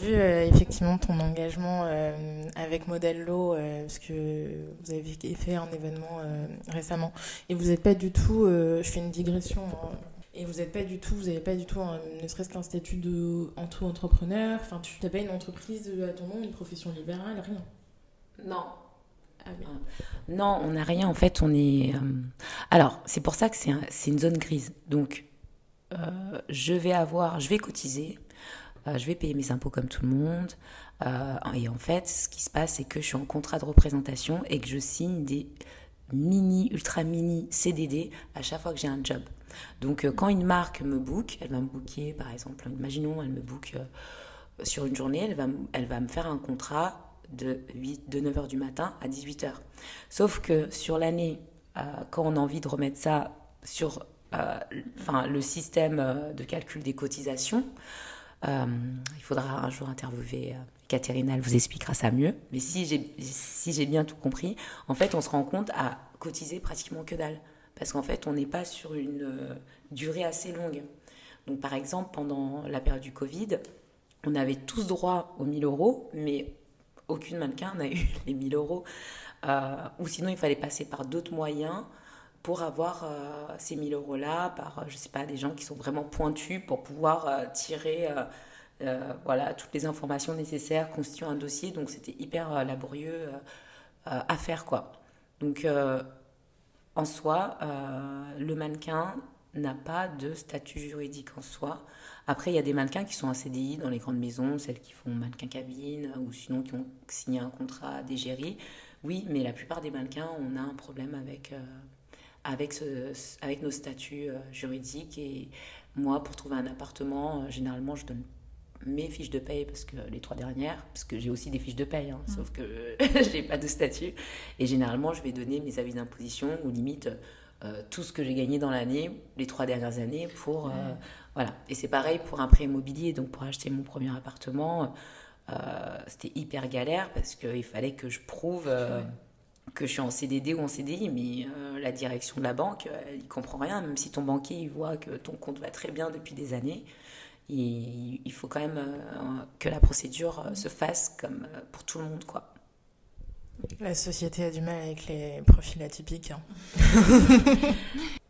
Vu 0.04 0.14
euh, 0.14 0.46
effectivement 0.46 0.98
ton 0.98 1.18
engagement 1.20 1.84
euh, 1.86 2.44
avec 2.56 2.88
Modello, 2.88 3.54
euh, 3.54 3.82
parce 3.82 3.98
que 3.98 4.48
vous 4.82 4.90
avez 4.90 5.34
fait 5.34 5.54
un 5.54 5.68
événement 5.72 6.20
récemment, 6.68 7.12
et 7.48 7.54
vous 7.54 7.64
n'êtes 7.64 7.82
pas 7.82 7.94
du 7.94 8.10
tout, 8.10 8.46
je 8.46 8.82
fais 8.82 9.00
une 9.00 9.10
digression, 9.10 9.62
hein, 9.64 9.88
et 10.34 10.44
vous 10.44 10.54
n'êtes 10.54 10.72
pas 10.72 10.82
du 10.82 10.98
tout, 10.98 11.14
vous 11.14 11.26
n'avez 11.26 11.40
pas 11.40 11.54
du 11.54 11.64
tout, 11.64 11.80
ne 12.22 12.28
serait-ce 12.28 12.48
qu'un 12.48 12.62
statut 12.62 12.96
d'entrepreneur, 12.96 14.58
enfin 14.60 14.80
tu 14.82 14.94
n'as 15.02 15.10
pas 15.10 15.18
une 15.18 15.30
entreprise 15.30 15.90
à 16.02 16.12
ton 16.12 16.26
nom, 16.26 16.42
une 16.42 16.52
profession 16.52 16.90
libérale, 16.92 17.42
rien? 17.44 17.62
Non, 18.44 18.64
ah 19.46 19.50
non, 20.28 20.58
on 20.62 20.70
n'a 20.70 20.84
rien. 20.84 21.06
En 21.06 21.14
fait, 21.14 21.42
on 21.42 21.52
est. 21.52 21.92
Alors, 22.70 23.00
c'est 23.04 23.20
pour 23.20 23.34
ça 23.34 23.50
que 23.50 23.56
c'est 23.56 24.10
une 24.10 24.18
zone 24.18 24.38
grise. 24.38 24.72
Donc, 24.88 25.24
je 26.48 26.74
vais 26.74 26.92
avoir, 26.92 27.40
je 27.40 27.48
vais 27.48 27.58
cotiser, 27.58 28.18
euh, 28.86 28.98
je 28.98 29.06
vais 29.06 29.14
payer 29.14 29.34
mes 29.34 29.50
impôts 29.50 29.70
comme 29.70 29.88
tout 29.88 30.02
le 30.02 30.08
monde. 30.08 30.52
Euh, 31.04 31.36
et 31.54 31.68
en 31.68 31.78
fait, 31.78 32.06
ce 32.06 32.28
qui 32.28 32.42
se 32.42 32.50
passe, 32.50 32.74
c'est 32.74 32.84
que 32.84 33.00
je 33.00 33.06
suis 33.06 33.16
en 33.16 33.24
contrat 33.24 33.58
de 33.58 33.64
représentation 33.64 34.42
et 34.48 34.60
que 34.60 34.68
je 34.68 34.78
signe 34.78 35.24
des 35.24 35.48
mini, 36.12 36.68
ultra 36.70 37.02
mini 37.02 37.48
CDD 37.50 38.10
à 38.34 38.42
chaque 38.42 38.60
fois 38.60 38.72
que 38.72 38.78
j'ai 38.78 38.88
un 38.88 39.00
job. 39.02 39.22
Donc, 39.80 40.04
euh, 40.04 40.12
quand 40.12 40.28
une 40.28 40.44
marque 40.44 40.82
me 40.82 40.98
book, 40.98 41.38
elle 41.40 41.50
va 41.50 41.60
me 41.60 41.66
booker, 41.66 42.12
par 42.12 42.30
exemple, 42.30 42.68
imaginons, 42.68 43.22
elle 43.22 43.30
me 43.30 43.40
book 43.40 43.74
sur 44.62 44.84
une 44.84 44.94
journée, 44.94 45.24
elle 45.24 45.34
va, 45.34 45.46
elle 45.72 45.86
va 45.86 46.00
me 46.00 46.08
faire 46.08 46.26
un 46.26 46.38
contrat 46.38 47.18
de, 47.32 47.60
8, 47.74 48.08
de 48.08 48.20
9h 48.20 48.46
du 48.48 48.56
matin 48.56 48.94
à 49.00 49.08
18h. 49.08 49.52
Sauf 50.10 50.40
que 50.40 50.70
sur 50.70 50.98
l'année, 50.98 51.40
quand 52.10 52.22
on 52.24 52.36
a 52.36 52.38
envie 52.38 52.60
de 52.60 52.68
remettre 52.68 52.96
ça 52.96 53.36
sur 53.64 54.06
enfin, 54.32 55.26
le 55.26 55.40
système 55.40 56.32
de 56.36 56.44
calcul 56.44 56.82
des 56.84 56.94
cotisations, 56.94 57.64
euh, 58.48 58.66
il 59.16 59.22
faudra 59.22 59.64
un 59.64 59.70
jour 59.70 59.88
interviewer 59.88 60.54
Catherine, 60.88 61.30
euh, 61.30 61.34
elle 61.34 61.40
vous 61.40 61.54
expliquera 61.54 61.94
ça 61.94 62.10
mieux. 62.10 62.34
Mais 62.52 62.58
si 62.58 62.84
j'ai 62.84 63.14
si 63.20 63.86
bien 63.86 64.04
tout 64.04 64.16
compris, 64.16 64.56
en 64.88 64.94
fait, 64.94 65.14
on 65.14 65.20
se 65.20 65.30
rend 65.30 65.44
compte 65.44 65.70
à 65.70 65.98
cotiser 66.18 66.60
pratiquement 66.60 67.04
que 67.04 67.14
dalle. 67.14 67.40
Parce 67.74 67.92
qu'en 67.92 68.02
fait, 68.02 68.26
on 68.26 68.32
n'est 68.34 68.46
pas 68.46 68.64
sur 68.64 68.94
une 68.94 69.22
euh, 69.22 69.54
durée 69.90 70.24
assez 70.24 70.52
longue. 70.52 70.82
Donc, 71.46 71.60
par 71.60 71.74
exemple, 71.74 72.10
pendant 72.12 72.62
la 72.68 72.80
période 72.80 73.02
du 73.02 73.12
Covid, 73.12 73.58
on 74.26 74.34
avait 74.34 74.54
tous 74.54 74.86
droit 74.86 75.34
aux 75.38 75.44
1000 75.44 75.64
euros, 75.64 76.10
mais 76.14 76.54
aucune 77.08 77.38
mannequin 77.38 77.74
n'a 77.74 77.86
eu 77.86 78.06
les 78.26 78.34
1000 78.34 78.54
euros. 78.54 78.84
ou 79.98 80.06
sinon, 80.06 80.28
il 80.28 80.36
fallait 80.36 80.56
passer 80.56 80.84
par 80.84 81.04
d'autres 81.04 81.32
moyens 81.32 81.84
pour 82.44 82.62
avoir 82.62 83.04
euh, 83.04 83.46
ces 83.58 83.74
1000 83.74 83.94
euros-là 83.94 84.50
par, 84.50 84.80
euh, 84.80 84.82
je 84.86 84.98
sais 84.98 85.08
pas, 85.08 85.24
des 85.24 85.38
gens 85.38 85.52
qui 85.52 85.64
sont 85.64 85.74
vraiment 85.74 86.04
pointus 86.04 86.60
pour 86.64 86.82
pouvoir 86.84 87.26
euh, 87.26 87.46
tirer 87.52 88.08
voilà, 89.24 89.54
toutes 89.54 89.72
les 89.72 89.86
informations 89.86 90.34
nécessaires, 90.34 90.90
constituer 90.90 91.24
un 91.24 91.36
dossier. 91.36 91.70
Donc 91.70 91.88
c'était 91.88 92.14
hyper 92.18 92.66
laborieux 92.66 93.30
à 94.04 94.36
faire, 94.36 94.66
quoi. 94.66 94.92
Donc 95.40 95.66
en 96.94 97.04
soi, 97.06 97.56
le 98.38 98.54
mannequin 98.54 99.14
n'a 99.54 99.72
pas 99.72 100.08
de 100.08 100.34
statut 100.34 100.80
juridique 100.80 101.30
en 101.38 101.40
soi. 101.40 101.86
Après, 102.26 102.50
il 102.50 102.56
y 102.56 102.58
a 102.58 102.62
des 102.62 102.74
mannequins 102.74 103.04
qui 103.04 103.14
sont 103.14 103.28
en 103.28 103.32
CDI 103.32 103.78
dans 103.78 103.88
les 103.88 103.98
grandes 103.98 104.18
maisons, 104.18 104.58
celles 104.58 104.80
qui 104.80 104.92
font 104.92 105.08
mannequin 105.08 105.46
cabine 105.46 106.12
ou 106.18 106.30
sinon 106.32 106.62
qui 106.62 106.74
ont 106.74 106.86
signé 107.08 107.40
un 107.40 107.50
contrat 107.50 108.02
d'égérie. 108.02 108.58
Oui, 109.02 109.24
mais 109.30 109.42
la 109.42 109.54
plupart 109.54 109.80
des 109.80 109.90
mannequins, 109.90 110.28
on 110.38 110.56
a 110.58 110.60
un 110.60 110.74
problème 110.74 111.14
avec 111.14 111.54
avec, 112.44 112.72
ce, 112.72 113.12
avec 113.40 113.62
nos 113.62 113.70
statuts 113.70 114.28
euh, 114.28 114.38
juridiques. 114.52 115.18
Et 115.18 115.48
moi, 115.96 116.22
pour 116.22 116.36
trouver 116.36 116.56
un 116.56 116.66
appartement, 116.66 117.42
euh, 117.42 117.50
généralement, 117.50 117.96
je 117.96 118.06
donne 118.06 118.22
mes 118.86 119.08
fiches 119.08 119.30
de 119.30 119.38
paye, 119.38 119.64
parce 119.64 119.84
que 119.84 119.96
les 120.10 120.20
trois 120.20 120.36
dernières, 120.36 120.84
parce 120.86 121.04
que 121.04 121.18
j'ai 121.18 121.30
aussi 121.30 121.50
des 121.50 121.58
fiches 121.58 121.76
de 121.76 121.84
paye, 121.84 122.10
hein, 122.10 122.20
mmh. 122.28 122.30
sauf 122.30 122.50
que 122.52 122.62
je 123.00 123.32
n'ai 123.32 123.42
pas 123.42 123.56
de 123.56 123.66
statut. 123.66 124.12
Et 124.58 124.66
généralement, 124.66 125.14
je 125.14 125.22
vais 125.22 125.32
donner 125.32 125.60
mes 125.60 125.78
avis 125.78 125.94
d'imposition 125.94 126.58
ou 126.64 126.70
limite 126.70 127.08
euh, 127.64 127.82
tout 127.88 128.02
ce 128.02 128.12
que 128.12 128.22
j'ai 128.22 128.34
gagné 128.34 128.58
dans 128.58 128.70
l'année, 128.70 129.10
les 129.38 129.46
trois 129.46 129.64
dernières 129.64 129.98
années, 129.98 130.28
pour. 130.28 130.70
voilà. 131.34 131.54
Et 131.70 131.74
c'est 131.74 131.88
pareil 131.88 132.20
pour 132.26 132.40
un 132.40 132.48
prêt 132.48 132.64
immobilier. 132.64 133.14
Donc, 133.14 133.30
pour 133.30 133.44
acheter 133.44 133.70
mon 133.70 133.84
premier 133.84 134.14
appartement, 134.14 134.92
c'était 136.06 136.32
hyper 136.34 136.68
galère 136.68 137.10
parce 137.14 137.36
qu'il 137.36 137.64
fallait 137.64 137.94
que 137.94 138.10
je 138.10 138.20
prouve 138.20 138.68
que 139.72 139.86
je 139.86 139.92
suis 139.92 140.00
en 140.00 140.10
CDD 140.10 140.54
ou 140.54 140.60
en 140.60 140.68
CDI, 140.68 141.08
mais 141.08 141.46
euh, 141.46 141.78
la 141.80 141.92
direction 141.92 142.36
de 142.36 142.42
la 142.42 142.52
banque, 142.52 142.86
euh, 142.86 143.00
il 143.14 143.26
comprend 143.26 143.58
rien, 143.58 143.80
même 143.80 143.96
si 143.96 144.10
ton 144.10 144.22
banquier 144.22 144.56
il 144.56 144.70
voit 144.70 144.96
que 144.96 145.10
ton 145.16 145.32
compte 145.32 145.58
va 145.58 145.70
très 145.70 145.90
bien 145.90 146.10
depuis 146.10 146.34
des 146.34 146.54
années. 146.54 146.84
il 147.48 148.32
faut 148.32 148.46
quand 148.46 148.60
même 148.60 148.78
euh, 148.78 149.44
que 149.58 149.68
la 149.68 149.80
procédure 149.80 150.44
se 150.54 150.68
fasse 150.68 151.16
comme 151.18 151.46
pour 151.72 151.84
tout 151.84 151.98
le 151.98 152.04
monde, 152.04 152.24
quoi. 152.24 152.50
La 153.80 153.94
société 153.94 154.44
a 154.44 154.50
du 154.50 154.60
mal 154.60 154.82
avec 154.82 155.06
les 155.06 155.40
profils 155.46 155.82
atypiques. 155.82 156.32
Hein. 156.32 156.40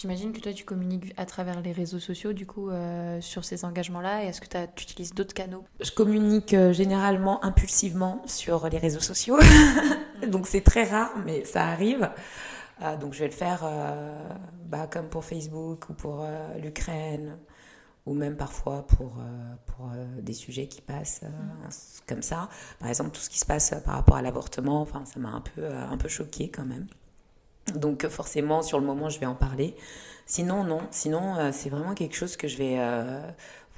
J'imagine 0.00 0.32
que 0.32 0.38
toi, 0.38 0.52
tu 0.52 0.64
communiques 0.64 1.12
à 1.16 1.26
travers 1.26 1.60
les 1.60 1.72
réseaux 1.72 1.98
sociaux, 1.98 2.32
du 2.32 2.46
coup, 2.46 2.70
euh, 2.70 3.20
sur 3.20 3.44
ces 3.44 3.64
engagements-là. 3.64 4.22
Est-ce 4.26 4.40
que 4.40 4.46
tu 4.76 4.84
utilises 4.84 5.12
d'autres 5.12 5.34
canaux? 5.34 5.64
Je 5.80 5.90
communique 5.90 6.54
euh, 6.54 6.72
généralement 6.72 7.44
impulsivement 7.44 8.22
sur 8.24 8.68
les 8.68 8.78
réseaux 8.78 9.00
sociaux. 9.00 9.40
donc, 10.28 10.46
c'est 10.46 10.60
très 10.60 10.84
rare, 10.84 11.10
mais 11.26 11.44
ça 11.44 11.66
arrive. 11.66 12.10
Euh, 12.80 12.96
donc, 12.96 13.12
je 13.12 13.18
vais 13.18 13.26
le 13.26 13.32
faire 13.32 13.68
bah, 14.66 14.86
comme 14.86 15.08
pour 15.08 15.24
Facebook 15.24 15.88
ou 15.88 15.94
pour 15.94 16.24
l'Ukraine, 16.62 17.36
ou 18.06 18.14
même 18.14 18.36
parfois 18.36 18.86
pour, 18.86 19.16
pour 19.66 19.90
des 20.20 20.32
sujets 20.32 20.68
qui 20.68 20.80
passent 20.80 21.22
comme 22.06 22.22
ça. 22.22 22.48
Par 22.78 22.88
exemple, 22.88 23.10
tout 23.10 23.20
ce 23.20 23.30
qui 23.30 23.40
se 23.40 23.46
passe 23.46 23.74
par 23.84 23.94
rapport 23.94 24.14
à 24.14 24.22
l'avortement, 24.22 24.80
enfin, 24.80 25.04
ça 25.06 25.18
m'a 25.18 25.30
un 25.30 25.40
peu, 25.40 25.66
un 25.66 25.96
peu 25.96 26.08
choqué 26.08 26.52
quand 26.52 26.66
même. 26.66 26.86
Donc 27.74 28.06
forcément, 28.08 28.62
sur 28.62 28.78
le 28.80 28.86
moment, 28.86 29.08
je 29.08 29.18
vais 29.20 29.26
en 29.26 29.34
parler. 29.34 29.74
Sinon, 30.28 30.62
non. 30.62 30.82
Sinon, 30.90 31.36
euh, 31.36 31.50
c'est 31.52 31.70
vraiment 31.70 31.94
quelque 31.94 32.14
chose 32.14 32.36
que 32.36 32.48
je 32.48 32.58
vais... 32.58 32.76
Euh, 32.78 33.18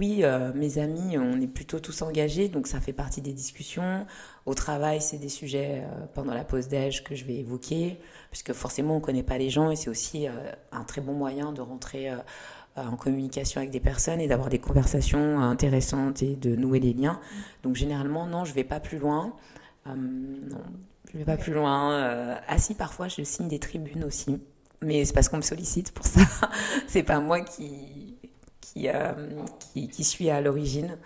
oui, 0.00 0.24
euh, 0.24 0.50
mes 0.52 0.78
amis, 0.78 1.16
on 1.16 1.40
est 1.40 1.46
plutôt 1.46 1.78
tous 1.78 2.02
engagés, 2.02 2.48
donc 2.48 2.66
ça 2.66 2.80
fait 2.80 2.92
partie 2.92 3.20
des 3.20 3.32
discussions. 3.32 4.04
Au 4.46 4.54
travail, 4.54 5.00
c'est 5.00 5.18
des 5.18 5.28
sujets 5.28 5.84
pendant 6.14 6.34
la 6.34 6.42
pause 6.42 6.68
déj 6.68 7.04
que 7.04 7.14
je 7.14 7.24
vais 7.24 7.36
évoquer, 7.36 8.00
puisque 8.30 8.52
forcément, 8.54 8.94
on 8.94 9.00
ne 9.00 9.04
connaît 9.04 9.22
pas 9.22 9.36
les 9.36 9.50
gens 9.50 9.70
et 9.70 9.76
c'est 9.76 9.90
aussi 9.90 10.26
un 10.26 10.84
très 10.84 11.02
bon 11.02 11.12
moyen 11.12 11.52
de 11.52 11.60
rentrer 11.60 12.10
en 12.76 12.96
communication 12.96 13.60
avec 13.60 13.70
des 13.70 13.78
personnes 13.78 14.22
et 14.22 14.26
d'avoir 14.26 14.48
des 14.48 14.58
conversations 14.58 15.38
intéressantes 15.38 16.22
et 16.22 16.34
de 16.34 16.56
nouer 16.56 16.80
des 16.80 16.94
liens. 16.94 17.20
Donc 17.62 17.76
généralement, 17.76 18.26
non, 18.26 18.46
je 18.46 18.52
ne 18.52 18.54
vais 18.54 18.64
pas 18.64 18.80
plus 18.80 18.98
loin. 18.98 19.34
non, 19.84 20.64
je 21.12 21.18
vais 21.18 21.24
pas 21.24 21.36
plus 21.36 21.52
loin. 21.52 21.92
Euh, 21.92 22.34
ah 22.46 22.58
si, 22.58 22.74
parfois 22.74 23.08
je 23.08 23.22
signe 23.22 23.48
des 23.48 23.58
tribunes 23.58 24.04
aussi, 24.04 24.40
mais 24.82 25.04
c'est 25.04 25.12
parce 25.12 25.28
qu'on 25.28 25.38
me 25.38 25.42
sollicite 25.42 25.92
pour 25.92 26.06
ça. 26.06 26.20
c'est 26.86 27.02
pas 27.02 27.20
moi 27.20 27.40
qui 27.40 28.16
euh, 28.76 29.12
qui, 29.72 29.88
qui, 29.88 30.04
suis 30.04 30.30
à 30.30 30.40
l'origine. 30.40 30.96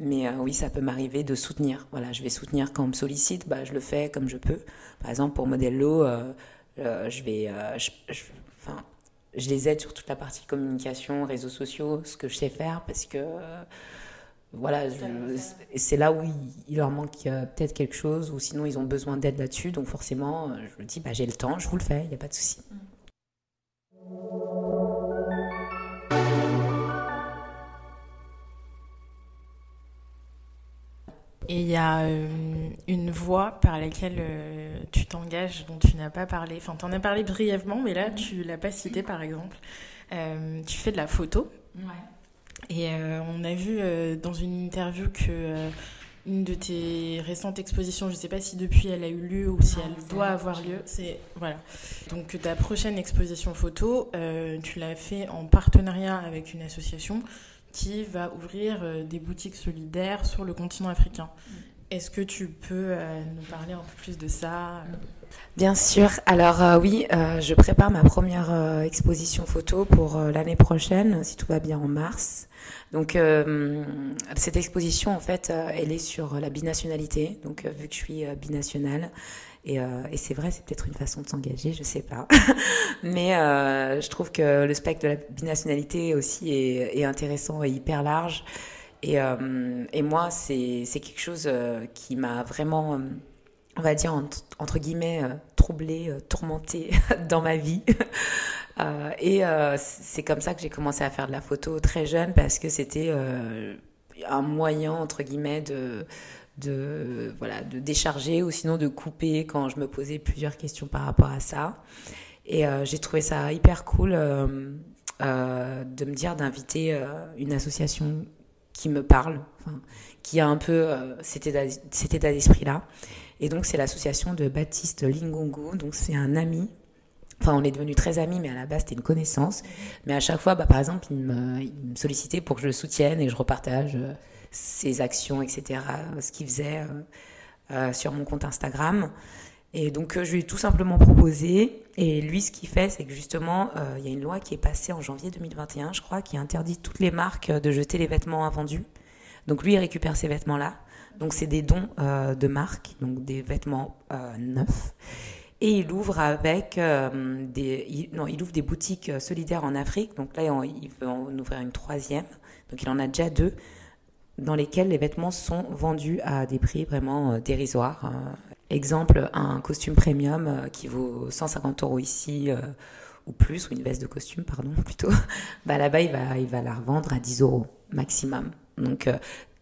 Mais 0.00 0.26
euh, 0.26 0.32
oui, 0.38 0.52
ça 0.52 0.70
peut 0.70 0.80
m'arriver 0.80 1.22
de 1.22 1.34
soutenir. 1.34 1.86
Voilà, 1.92 2.12
je 2.12 2.22
vais 2.22 2.28
soutenir 2.28 2.72
quand 2.72 2.84
on 2.84 2.88
me 2.88 2.92
sollicite, 2.92 3.48
bah, 3.48 3.64
je 3.64 3.72
le 3.72 3.80
fais 3.80 4.10
comme 4.10 4.28
je 4.28 4.36
peux. 4.36 4.58
Par 5.00 5.10
exemple, 5.10 5.34
pour 5.34 5.46
Modello, 5.46 6.04
je 6.76 7.22
vais, 7.22 7.50
enfin, 7.50 8.82
je 9.36 9.48
les 9.48 9.68
aide 9.68 9.80
sur 9.80 9.94
toute 9.94 10.08
la 10.08 10.16
partie 10.16 10.44
communication, 10.46 11.24
réseaux 11.24 11.48
sociaux, 11.48 12.02
ce 12.04 12.16
que 12.16 12.28
je 12.28 12.36
sais 12.36 12.48
faire, 12.48 12.82
parce 12.86 13.06
que 13.06 13.24
voilà, 14.54 14.82
c'est 15.76 15.96
là 15.96 16.12
où 16.12 16.22
il, 16.68 16.76
leur 16.76 16.90
manque 16.90 17.26
euh, 17.26 17.46
peut-être 17.46 17.72
quelque 17.72 17.94
chose, 17.94 18.30
ou 18.30 18.38
sinon 18.38 18.66
ils 18.66 18.78
ont 18.78 18.84
besoin 18.84 19.16
d'aide 19.16 19.38
là-dessus. 19.38 19.72
Donc 19.72 19.86
forcément, 19.86 20.50
euh, 20.50 20.56
je 20.76 20.82
me 20.82 20.86
dis, 20.86 21.00
bah, 21.00 21.12
j'ai 21.14 21.24
le 21.24 21.32
temps, 21.32 21.58
je 21.58 21.68
vous 21.68 21.76
le 21.76 21.82
fais, 21.82 22.02
il 22.04 22.08
n'y 22.08 22.14
a 22.14 22.18
pas 22.18 22.28
de 22.28 22.34
souci. 22.34 22.60
Et 31.48 31.60
il 31.60 31.66
y 31.66 31.76
a, 31.76 32.02
euh, 32.02 32.28
une 32.88 33.10
voie 33.10 33.52
par 33.60 33.80
laquelle 33.80 34.22
tu 34.92 35.06
t'engages 35.06 35.64
dont 35.66 35.78
tu 35.78 35.96
n'as 35.96 36.10
pas 36.10 36.26
parlé. 36.26 36.56
Enfin, 36.58 36.76
tu 36.78 36.84
en 36.84 36.92
as 36.92 37.00
parlé 37.00 37.24
brièvement, 37.24 37.80
mais 37.80 37.94
là, 37.94 38.10
tu 38.10 38.42
l'as 38.44 38.58
pas 38.58 38.70
cité, 38.70 39.02
par 39.02 39.22
exemple. 39.22 39.56
tu 40.10 40.76
fais 40.76 40.92
de 40.92 40.98
la 40.98 41.06
photo. 41.06 41.50
Et 42.70 42.88
on 42.88 43.44
a 43.44 43.54
vu 43.54 43.80
dans 44.22 44.32
une 44.32 44.64
interview 44.64 45.08
que 45.08 45.70
une 46.26 46.44
de 46.44 46.54
tes 46.54 47.20
récentes 47.20 47.58
expositions, 47.58 48.08
je 48.08 48.14
ne 48.14 48.18
sais 48.18 48.28
pas 48.28 48.40
si 48.40 48.56
depuis 48.56 48.88
elle 48.88 49.02
a 49.02 49.08
eu 49.08 49.26
lieu 49.26 49.50
ou 49.50 49.60
si 49.60 49.76
elle 49.84 50.08
doit 50.08 50.28
avoir 50.28 50.62
lieu, 50.62 50.80
c'est 50.84 51.18
voilà. 51.36 51.58
Donc 52.10 52.40
ta 52.40 52.54
prochaine 52.54 52.96
exposition 52.98 53.54
photo, 53.54 54.10
euh, 54.14 54.58
tu 54.62 54.78
l'as 54.78 54.94
fait 54.94 55.28
en 55.28 55.44
partenariat 55.46 56.18
avec 56.18 56.54
une 56.54 56.62
association 56.62 57.22
qui 57.72 58.04
va 58.04 58.32
ouvrir 58.34 58.80
euh, 58.82 59.02
des 59.02 59.18
boutiques 59.18 59.56
solidaires 59.56 60.24
sur 60.24 60.44
le 60.44 60.54
continent 60.54 60.90
africain. 60.90 61.24
Mm. 61.24 61.52
Est-ce 61.90 62.10
que 62.10 62.20
tu 62.20 62.48
peux 62.48 62.90
euh, 62.90 63.22
nous 63.34 63.42
parler 63.42 63.72
un 63.72 63.78
peu 63.78 63.96
plus 63.96 64.16
de 64.16 64.28
ça 64.28 64.84
Bien 65.56 65.74
sûr. 65.74 66.10
Alors 66.26 66.80
oui, 66.80 67.06
je 67.10 67.54
prépare 67.54 67.90
ma 67.90 68.02
première 68.02 68.80
exposition 68.82 69.44
photo 69.44 69.84
pour 69.84 70.18
l'année 70.18 70.56
prochaine, 70.56 71.24
si 71.24 71.36
tout 71.36 71.46
va 71.46 71.58
bien 71.58 71.78
en 71.78 71.88
mars. 71.88 72.48
Donc 72.92 73.16
euh, 73.16 73.84
cette 74.36 74.56
exposition, 74.56 75.16
en 75.16 75.20
fait, 75.20 75.50
euh, 75.50 75.70
elle 75.74 75.92
est 75.92 75.98
sur 75.98 76.38
la 76.38 76.50
binationalité. 76.50 77.38
Donc 77.42 77.64
euh, 77.64 77.70
vu 77.70 77.88
que 77.88 77.94
je 77.94 77.98
suis 77.98 78.24
binationale, 78.40 79.10
et, 79.64 79.78
c'est 80.16 80.34
vrai, 80.34 80.50
c'est 80.50 80.64
peut-être 80.64 80.88
une 80.88 80.94
façon 80.94 81.22
de 81.22 81.28
s'engager, 81.28 81.72
je 81.72 81.84
sais 81.84 82.02
pas. 82.02 82.26
Mais 83.04 83.30
je 83.30 84.08
trouve 84.08 84.32
que 84.32 84.64
le 84.64 84.74
spectre 84.74 85.04
de 85.04 85.08
la 85.10 85.16
binationalité 85.30 86.16
aussi 86.16 86.50
est, 86.52 86.98
est 86.98 87.04
intéressant 87.04 87.62
et 87.62 87.68
hyper 87.68 88.02
large. 88.02 88.44
Et, 89.04 89.18
et 89.92 90.02
moi, 90.02 90.30
c'est 90.32 90.84
quelque 90.94 91.20
chose 91.20 91.48
qui 91.94 92.16
m'a 92.16 92.42
vraiment, 92.42 93.00
on 93.76 93.82
va 93.82 93.94
dire, 93.94 94.14
entre, 94.58 94.78
guillemets, 94.78 95.22
troublée, 95.56 96.14
tourmentée 96.28 96.90
dans 97.28 97.40
ma 97.40 97.56
vie. 97.56 97.82
Euh, 98.80 99.10
et 99.18 99.44
euh, 99.44 99.76
c'est 99.78 100.22
comme 100.22 100.40
ça 100.40 100.54
que 100.54 100.62
j'ai 100.62 100.70
commencé 100.70 101.04
à 101.04 101.10
faire 101.10 101.26
de 101.26 101.32
la 101.32 101.40
photo 101.40 101.78
très 101.80 102.06
jeune 102.06 102.32
parce 102.32 102.58
que 102.58 102.68
c'était 102.68 103.08
euh, 103.10 103.74
un 104.26 104.42
moyen, 104.42 104.92
entre 104.92 105.22
guillemets, 105.22 105.60
de, 105.60 106.06
de, 106.58 107.34
voilà, 107.38 107.62
de 107.62 107.78
décharger 107.78 108.42
ou 108.42 108.50
sinon 108.50 108.78
de 108.78 108.88
couper 108.88 109.46
quand 109.46 109.68
je 109.68 109.78
me 109.78 109.86
posais 109.86 110.18
plusieurs 110.18 110.56
questions 110.56 110.86
par 110.86 111.02
rapport 111.02 111.30
à 111.30 111.40
ça. 111.40 111.82
Et 112.44 112.64
j'ai 112.82 112.98
trouvé 112.98 113.22
ça 113.22 113.52
hyper 113.52 113.84
cool 113.84 114.10
de 114.10 116.04
me 116.04 116.12
dire 116.12 116.34
d'inviter 116.34 117.00
une 117.36 117.52
association 117.52 118.26
qui 118.82 118.88
me 118.88 119.04
parle, 119.04 119.40
qui 120.24 120.40
a 120.40 120.48
un 120.48 120.56
peu 120.56 120.92
état, 121.46 121.60
cet 121.92 122.14
état 122.14 122.32
d'esprit-là. 122.32 122.84
Et 123.38 123.48
donc, 123.48 123.64
c'est 123.64 123.76
l'association 123.76 124.34
de 124.34 124.48
Baptiste 124.48 125.02
Lingongo. 125.04 125.76
Donc, 125.76 125.94
c'est 125.94 126.16
un 126.16 126.34
ami 126.34 126.68
Enfin, 127.40 127.56
on 127.56 127.64
est 127.64 127.72
devenus 127.72 127.96
très 127.96 128.20
amis, 128.20 128.38
mais 128.38 128.50
à 128.50 128.54
la 128.54 128.66
base, 128.66 128.82
c'était 128.82 128.94
une 128.94 129.02
connaissance. 129.02 129.64
Mais 130.06 130.14
à 130.14 130.20
chaque 130.20 130.38
fois, 130.38 130.54
bah, 130.54 130.66
par 130.66 130.78
exemple, 130.78 131.08
il 131.10 131.16
me, 131.16 131.96
sollicitait 131.96 132.40
pour 132.40 132.54
que 132.54 132.62
je 132.62 132.66
le 132.68 132.72
soutienne 132.72 133.20
et 133.20 133.28
je 133.28 133.34
repartage 133.34 133.96
euh, 133.96 134.12
ses 134.52 135.00
actions, 135.00 135.42
etc., 135.42 135.80
ce 136.20 136.30
qu'il 136.30 136.46
faisait 136.46 136.78
euh, 136.78 137.02
euh, 137.72 137.92
sur 137.92 138.12
mon 138.12 138.24
compte 138.24 138.44
Instagram. 138.44 139.10
Et 139.74 139.90
donc, 139.90 140.22
je 140.22 140.32
lui 140.32 140.40
ai 140.40 140.42
tout 140.42 140.58
simplement 140.58 140.98
proposé. 140.98 141.82
Et 141.96 142.20
lui, 142.20 142.40
ce 142.40 142.50
qu'il 142.50 142.68
fait, 142.68 142.90
c'est 142.90 143.04
que 143.04 143.12
justement, 143.12 143.70
il 143.98 144.04
y 144.04 144.08
a 144.08 144.10
une 144.10 144.20
loi 144.20 144.38
qui 144.38 144.54
est 144.54 144.58
passée 144.58 144.92
en 144.92 145.00
janvier 145.00 145.30
2021, 145.30 145.92
je 145.92 146.02
crois, 146.02 146.20
qui 146.20 146.36
interdit 146.36 146.76
toutes 146.76 146.98
les 146.98 147.10
marques 147.10 147.50
de 147.50 147.70
jeter 147.70 147.96
les 147.96 148.06
vêtements 148.06 148.44
invendus. 148.44 148.84
Donc, 149.46 149.62
lui, 149.62 149.72
il 149.72 149.78
récupère 149.78 150.16
ces 150.16 150.28
vêtements-là. 150.28 150.74
Donc, 151.18 151.32
c'est 151.32 151.46
des 151.46 151.62
dons 151.62 151.88
de 151.98 152.48
marques, 152.48 152.96
donc 153.00 153.24
des 153.24 153.40
vêtements 153.40 153.96
neufs. 154.38 154.92
Et 155.64 155.78
il 155.78 155.92
ouvre 155.92 156.18
avec 156.18 156.76
euh, 156.76 157.46
des, 157.46 158.10
non, 158.12 158.26
il 158.26 158.42
ouvre 158.42 158.50
des 158.50 158.62
boutiques 158.62 159.10
euh, 159.10 159.20
solidaires 159.20 159.62
en 159.62 159.76
Afrique. 159.76 160.16
Donc 160.16 160.36
là, 160.36 160.42
il 160.42 160.90
veut 161.00 161.06
en 161.06 161.38
ouvrir 161.38 161.60
une 161.60 161.70
troisième. 161.70 162.24
Donc 162.68 162.82
il 162.82 162.88
en 162.88 162.98
a 162.98 163.06
déjà 163.06 163.30
deux 163.30 163.54
dans 164.38 164.56
lesquels 164.56 164.88
les 164.88 164.98
vêtements 164.98 165.30
sont 165.30 165.62
vendus 165.70 166.18
à 166.24 166.46
des 166.46 166.58
prix 166.58 166.84
vraiment 166.84 167.34
euh, 167.34 167.38
dérisoires. 167.38 168.12
Exemple, 168.74 169.30
un 169.32 169.60
costume 169.60 169.94
premium 169.94 170.68
qui 170.72 170.88
vaut 170.88 171.30
150 171.30 171.82
euros 171.82 171.98
ici 171.98 172.50
ou 173.26 173.32
plus, 173.32 173.68
ou 173.68 173.74
une 173.74 173.82
veste 173.82 174.02
de 174.02 174.06
costume, 174.06 174.44
pardon, 174.44 174.70
plutôt. 174.84 175.10
Bah 175.66 175.78
là-bas, 175.78 176.00
il 176.00 176.10
va, 176.10 176.38
il 176.38 176.46
va 176.46 176.62
la 176.62 176.74
revendre 176.74 177.12
à 177.12 177.18
10 177.18 177.42
euros 177.42 177.66
maximum. 177.92 178.50
Donc, 178.78 179.08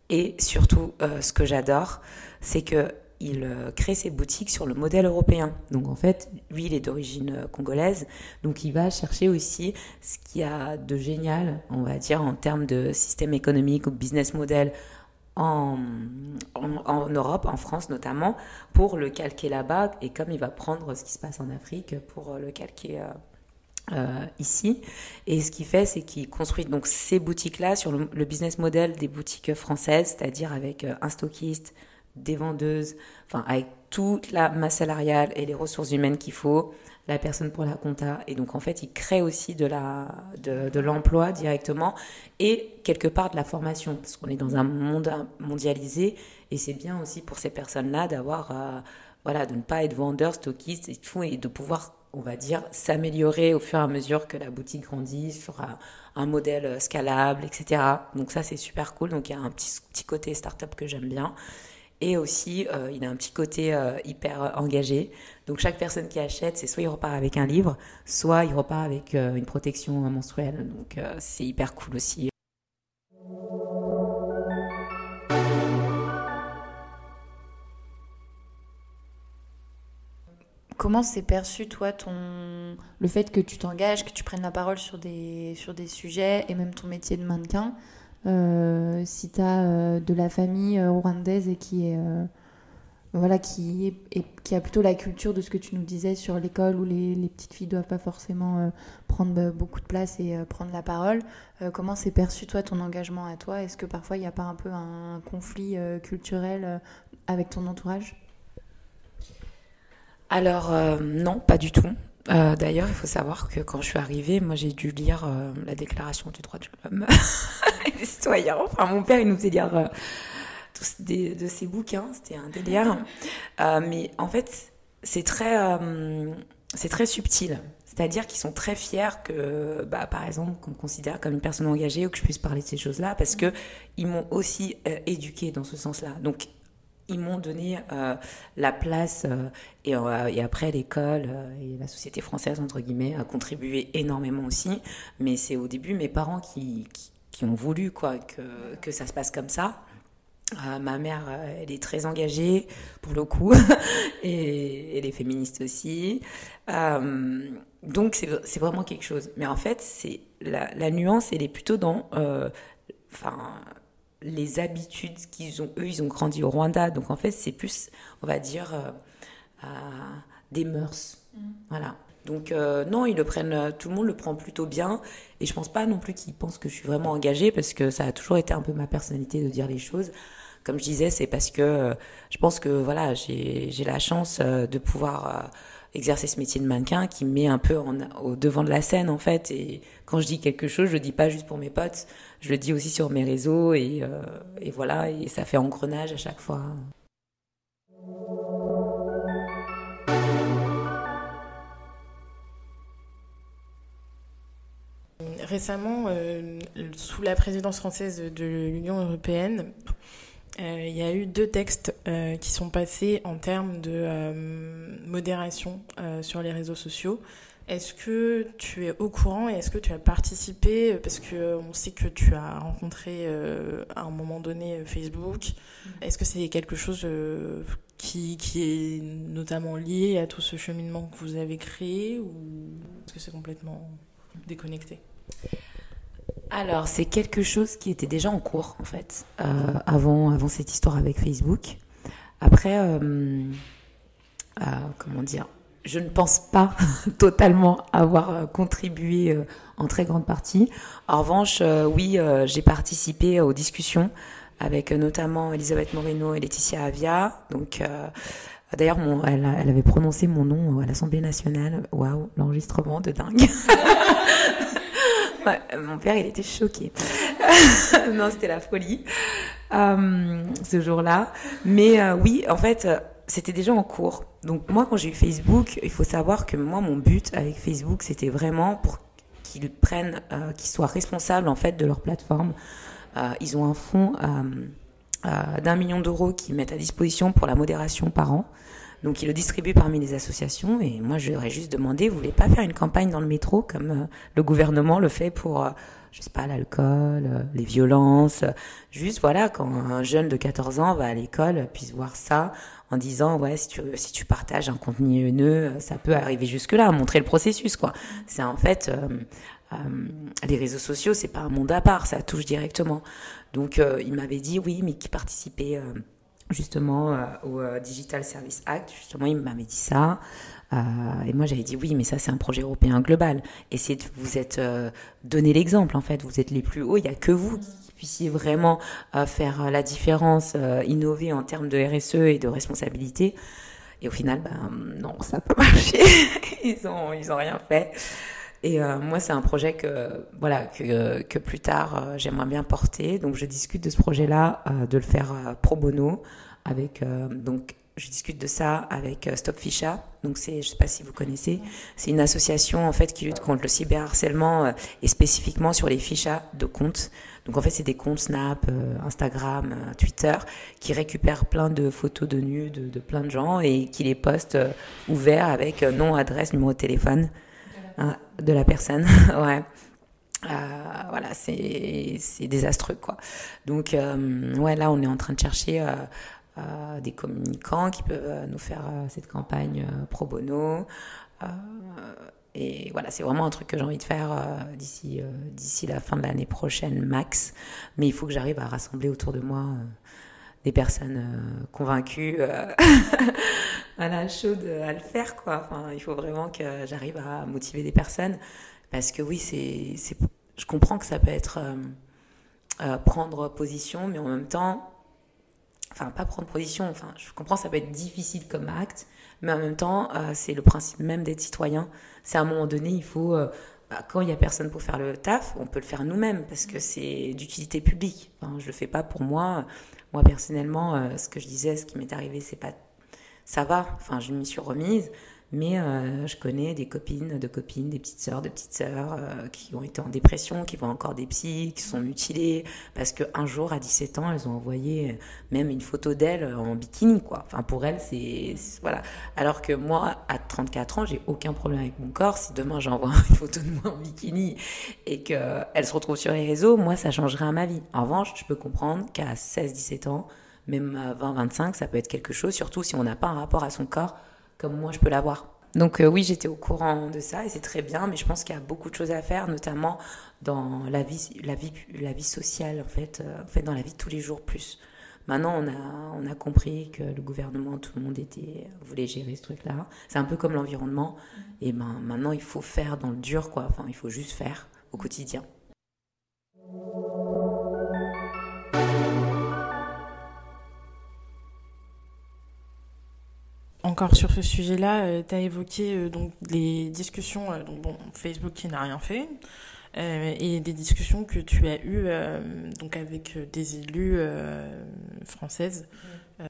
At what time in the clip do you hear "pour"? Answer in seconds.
18.72-18.96, 22.08-22.34, 37.50-37.64, 47.20-47.38, 153.02-153.12, 191.48-191.58, 278.76-278.98, 287.32-287.46, 295.30-295.64, 414.70-414.82, 419.02-419.22, 437.64-437.84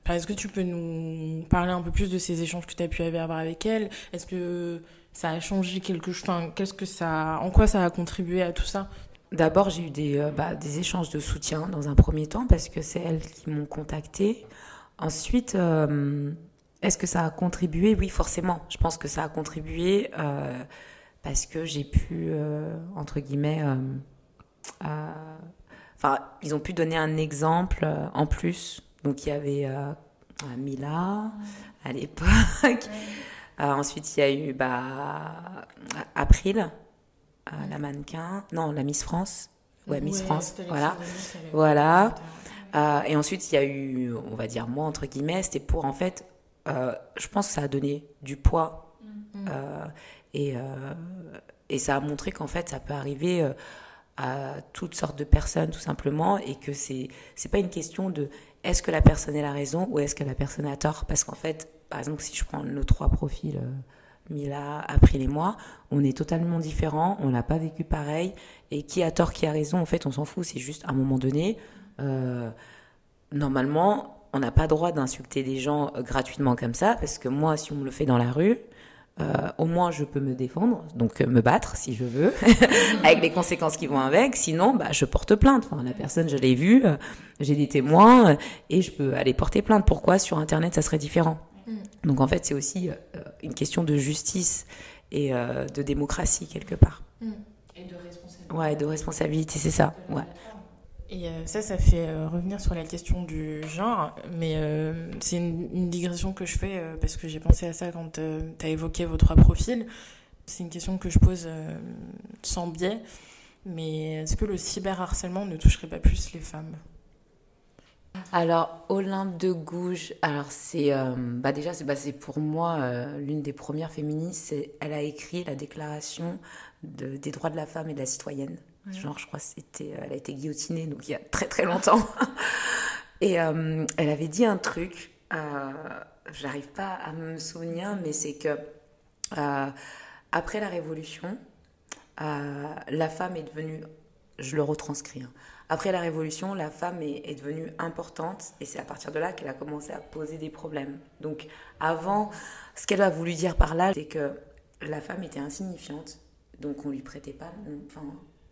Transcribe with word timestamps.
Est-ce 0.06 0.26
que 0.26 0.34
tu 0.34 0.46
peux 0.48 0.62
nous 0.62 1.42
parler 1.48 1.72
un 1.72 1.80
peu 1.80 1.90
plus 1.90 2.10
de 2.10 2.18
ces 2.18 2.42
échanges 2.42 2.66
que 2.66 2.74
tu 2.74 2.82
as 2.82 2.88
pu 2.88 3.02
avoir 3.02 3.38
avec 3.38 3.64
elles? 3.64 3.88
Est-ce 4.12 4.26
que 4.26 4.82
ça 5.14 5.30
a 5.30 5.40
changé 5.40 5.80
quelque 5.80 6.12
chose 6.12 6.28
enfin, 6.28 6.52
qu'est-ce 6.54 6.74
que 6.74 6.84
ça, 6.84 7.38
En 7.40 7.50
quoi 7.50 7.66
ça 7.66 7.82
a 7.82 7.88
contribué 7.88 8.42
à 8.42 8.52
tout 8.52 8.66
ça? 8.66 8.90
D'abord, 9.32 9.70
j'ai 9.70 9.86
eu 9.86 9.90
des, 9.90 10.30
bah, 10.36 10.54
des 10.54 10.78
échanges 10.78 11.08
de 11.08 11.18
soutien 11.18 11.66
dans 11.68 11.88
un 11.88 11.94
premier 11.94 12.26
temps 12.26 12.46
parce 12.46 12.68
que 12.68 12.82
c'est 12.82 13.00
elles 13.00 13.22
qui 13.22 13.48
m'ont 13.48 13.64
contacté. 13.64 14.44
Ensuite, 14.98 15.56
est-ce 16.82 16.96
que 16.96 17.06
ça 17.06 17.24
a 17.24 17.30
contribué? 17.30 17.94
Oui, 17.94 18.08
forcément. 18.08 18.60
Je 18.68 18.78
pense 18.78 18.96
que 18.96 19.08
ça 19.08 19.24
a 19.24 19.28
contribué 19.28 20.10
euh, 20.18 20.62
parce 21.22 21.44
que 21.46 21.64
j'ai 21.64 21.84
pu, 21.84 22.28
euh, 22.30 22.74
entre 22.96 23.20
guillemets, 23.20 23.62
euh, 23.62 25.12
enfin, 25.96 26.18
ils 26.42 26.54
ont 26.54 26.60
pu 26.60 26.72
donner 26.72 26.96
un 26.96 27.16
exemple 27.18 27.86
en 28.14 28.26
plus. 28.26 28.82
Donc, 29.04 29.26
il 29.26 29.28
y 29.28 29.32
avait 29.32 29.68
Mila 30.56 31.32
à 31.84 31.92
l'époque. 31.92 32.88
ensuite, 33.58 34.16
il 34.16 34.20
y 34.20 34.22
a 34.22 34.32
eu 34.32 34.52
bah, 34.54 35.66
April, 36.14 36.70
la 37.68 37.78
mannequin. 37.78 38.44
Non, 38.52 38.72
la 38.72 38.84
Miss 38.84 39.02
France. 39.02 39.50
Ouais, 39.86 40.00
Miss 40.00 40.22
France. 40.22 40.54
Voilà. 40.68 40.96
Voilà. 41.52 42.14
et 43.06 43.16
ensuite, 43.16 43.52
il 43.52 43.54
y 43.54 43.58
a 43.58 43.64
eu, 43.64 44.14
on 44.14 44.34
va 44.34 44.46
dire 44.46 44.66
moi, 44.66 44.86
entre 44.86 45.04
guillemets, 45.04 45.42
c'était 45.42 45.60
pour 45.60 45.84
en 45.84 45.92
fait 45.92 46.24
euh, 46.68 46.94
je 47.16 47.28
pense 47.28 47.48
que 47.48 47.54
ça 47.54 47.62
a 47.62 47.68
donné 47.68 48.04
du 48.22 48.36
poids 48.36 48.94
mm. 49.02 49.46
euh, 49.48 49.86
et, 50.34 50.56
euh, 50.56 50.94
et 51.68 51.78
ça 51.78 51.96
a 51.96 52.00
montré 52.00 52.32
qu'en 52.32 52.46
fait 52.46 52.68
ça 52.68 52.80
peut 52.80 52.92
arriver 52.92 53.48
à 54.16 54.56
toutes 54.72 54.94
sortes 54.94 55.18
de 55.18 55.24
personnes 55.24 55.70
tout 55.70 55.78
simplement 55.78 56.36
et 56.38 56.56
que 56.56 56.72
c'est 56.72 57.08
c'est 57.34 57.50
pas 57.50 57.58
une 57.58 57.70
question 57.70 58.10
de 58.10 58.28
est-ce 58.62 58.82
que 58.82 58.90
la 58.90 59.00
personne 59.00 59.36
a 59.36 59.42
la 59.42 59.52
raison 59.52 59.86
ou 59.90 59.98
est-ce 60.00 60.14
que 60.14 60.24
la 60.24 60.34
personne 60.34 60.66
a 60.66 60.76
tort 60.76 61.06
parce 61.06 61.24
qu'en 61.24 61.34
fait 61.34 61.68
par 61.88 61.98
exemple 61.98 62.22
si 62.22 62.36
je 62.36 62.44
prends 62.44 62.62
nos 62.62 62.84
trois 62.84 63.08
profils 63.08 63.60
Mila, 64.28 64.78
April 64.86 65.22
et 65.22 65.26
moi, 65.26 65.56
on 65.90 66.04
est 66.04 66.16
totalement 66.16 66.60
différents, 66.60 67.16
on 67.18 67.30
n'a 67.30 67.42
pas 67.42 67.58
vécu 67.58 67.82
pareil, 67.82 68.32
et 68.70 68.84
qui 68.84 69.02
a 69.02 69.10
tort, 69.10 69.32
qui 69.32 69.44
a 69.44 69.50
raison, 69.50 69.78
en 69.78 69.86
fait, 69.86 70.06
on 70.06 70.12
s'en 70.12 70.24
fout, 70.24 70.44
c'est 70.44 70.60
juste 70.60 70.84
à 70.84 70.90
un 70.90 70.92
moment 70.92 71.18
donné, 71.18 71.56
normalement, 73.32 74.19
on 74.32 74.38
n'a 74.38 74.50
pas 74.50 74.66
droit 74.66 74.92
d'insulter 74.92 75.42
des 75.42 75.58
gens 75.58 75.92
euh, 75.96 76.02
gratuitement 76.02 76.56
comme 76.56 76.74
ça, 76.74 76.96
parce 76.98 77.18
que 77.18 77.28
moi, 77.28 77.56
si 77.56 77.72
on 77.72 77.76
me 77.76 77.84
le 77.84 77.90
fait 77.90 78.06
dans 78.06 78.18
la 78.18 78.30
rue, 78.30 78.58
euh, 79.20 79.48
au 79.58 79.66
moins 79.66 79.90
je 79.90 80.04
peux 80.04 80.20
me 80.20 80.34
défendre, 80.34 80.84
donc 80.94 81.20
euh, 81.20 81.26
me 81.26 81.42
battre 81.42 81.76
si 81.76 81.94
je 81.94 82.04
veux, 82.04 82.32
avec 83.04 83.20
les 83.20 83.30
conséquences 83.30 83.76
qui 83.76 83.86
vont 83.86 83.98
avec. 83.98 84.36
Sinon, 84.36 84.74
bah, 84.74 84.92
je 84.92 85.04
porte 85.04 85.34
plainte. 85.34 85.68
Enfin, 85.70 85.82
la 85.82 85.92
personne, 85.92 86.28
je 86.28 86.36
l'ai 86.36 86.54
vue, 86.54 86.84
j'ai 87.40 87.54
des 87.54 87.68
témoins 87.68 88.36
et 88.70 88.82
je 88.82 88.90
peux 88.90 89.14
aller 89.14 89.34
porter 89.34 89.62
plainte. 89.62 89.84
Pourquoi? 89.86 90.18
Sur 90.18 90.38
Internet 90.38 90.74
ça 90.74 90.82
serait 90.82 90.98
différent 90.98 91.38
mm. 91.66 91.72
Donc 92.04 92.20
en 92.20 92.26
fait, 92.26 92.46
c'est 92.46 92.54
aussi 92.54 92.88
une 93.42 93.52
question 93.52 93.84
de 93.84 93.96
justice 93.96 94.66
et 95.12 95.32
de 95.32 95.82
démocratie 95.82 96.46
quelque 96.46 96.74
part. 96.74 97.02
Mm. 97.20 97.32
Et 97.76 97.84
de 97.84 97.94
responsabilité. 97.96 98.54
Ouais, 98.54 98.76
de 98.76 98.86
responsabilité, 98.86 99.58
c'est 99.58 99.70
ça. 99.70 99.94
Ouais. 100.08 100.22
Et 101.12 101.26
euh, 101.26 101.44
ça, 101.44 101.60
ça 101.60 101.76
fait 101.76 102.08
euh, 102.08 102.28
revenir 102.28 102.60
sur 102.60 102.74
la 102.74 102.84
question 102.84 103.24
du 103.24 103.66
genre, 103.66 104.14
mais 104.38 104.54
euh, 104.54 105.10
c'est 105.18 105.38
une, 105.38 105.90
digression 105.90 106.32
que 106.32 106.46
je 106.46 106.56
fais 106.56 106.80
parce 107.00 107.16
que 107.16 107.26
j'ai 107.26 107.40
pensé 107.40 107.66
à 107.66 107.72
ça 107.72 107.90
quand 107.90 108.12
tu 108.12 108.66
as 108.66 108.68
évoqué 108.68 109.04
vos 109.06 109.16
trois 109.16 109.34
profils. 109.34 109.86
C'est 110.46 110.62
une 110.62 110.70
question 110.70 110.98
que 110.98 111.10
je 111.10 111.18
pose 111.18 111.48
sans 112.42 112.68
biais, 112.68 113.00
mais 113.66 114.22
est-ce 114.22 114.36
que 114.36 114.44
le 114.44 114.56
cyberharcèlement 114.56 115.46
ne 115.46 115.56
toucherait 115.56 115.86
pas 115.88 115.98
plus 115.98 116.32
les 116.32 116.40
femmes? 116.40 116.76
Alors, 118.32 118.84
Olympe 118.88 119.36
de 119.36 119.52
Gouges, 119.52 120.14
alors 120.22 120.50
c'est 120.50 120.90
bah 121.16 121.52
déjà 121.52 121.72
c'est 121.72 121.84
bah 121.84 121.94
pour 122.20 122.38
moi 122.40 123.06
l'une 123.18 123.42
des 123.42 123.52
premières 123.52 123.92
féministes. 123.92 124.54
Elle 124.80 124.92
a 124.92 125.02
écrit 125.02 125.44
la 125.44 125.54
déclaration 125.54 126.38
des 126.82 127.30
droits 127.30 127.50
de 127.50 127.56
la 127.56 127.66
femme 127.66 127.90
et 127.90 127.94
de 127.94 128.00
la 128.00 128.06
citoyenne 128.06 128.56
Genre, 128.88 129.18
je 129.18 129.26
crois 129.26 129.38
c'était, 129.38 129.92
euh, 129.92 130.02
elle 130.02 130.12
a 130.12 130.16
été 130.16 130.34
guillotinée, 130.34 130.86
donc 130.86 131.06
il 131.08 131.12
y 131.12 131.14
a 131.14 131.18
très 131.18 131.46
très 131.46 131.64
longtemps. 131.64 132.00
Et 133.20 133.40
euh, 133.40 133.84
elle 133.98 134.08
avait 134.08 134.28
dit 134.28 134.46
un 134.46 134.56
truc, 134.56 135.12
euh, 135.34 135.72
j'arrive 136.32 136.68
pas 136.68 136.94
à 136.94 137.12
me 137.12 137.38
souvenir, 137.38 137.98
mais 138.02 138.12
c'est 138.12 138.34
que 138.34 138.58
après 140.32 140.60
la 140.60 140.68
Révolution, 140.68 141.36
la 142.18 143.08
femme 143.08 143.36
est 143.36 143.42
devenue, 143.42 143.84
je 144.38 144.56
le 144.56 144.62
retranscris, 144.62 145.22
hein. 145.22 145.30
après 145.68 145.92
la 145.92 146.00
Révolution, 146.00 146.54
la 146.54 146.70
femme 146.70 147.02
est, 147.02 147.22
est 147.26 147.36
devenue 147.36 147.70
importante 147.78 148.54
et 148.60 148.64
c'est 148.64 148.80
à 148.80 148.84
partir 148.84 149.12
de 149.12 149.18
là 149.18 149.32
qu'elle 149.32 149.48
a 149.48 149.54
commencé 149.54 149.92
à 149.92 149.98
poser 149.98 150.38
des 150.38 150.50
problèmes. 150.50 150.98
Donc 151.20 151.46
avant, 151.78 152.30
ce 152.74 152.86
qu'elle 152.86 153.02
a 153.02 153.10
voulu 153.10 153.34
dire 153.34 153.54
par 153.54 153.74
là, 153.74 153.92
c'est 153.94 154.06
que 154.06 154.32
la 154.80 155.00
femme 155.00 155.22
était 155.22 155.40
insignifiante, 155.40 156.18
donc 156.58 156.84
on 156.86 156.90
lui 156.90 157.02
prêtait 157.02 157.34
pas, 157.34 157.52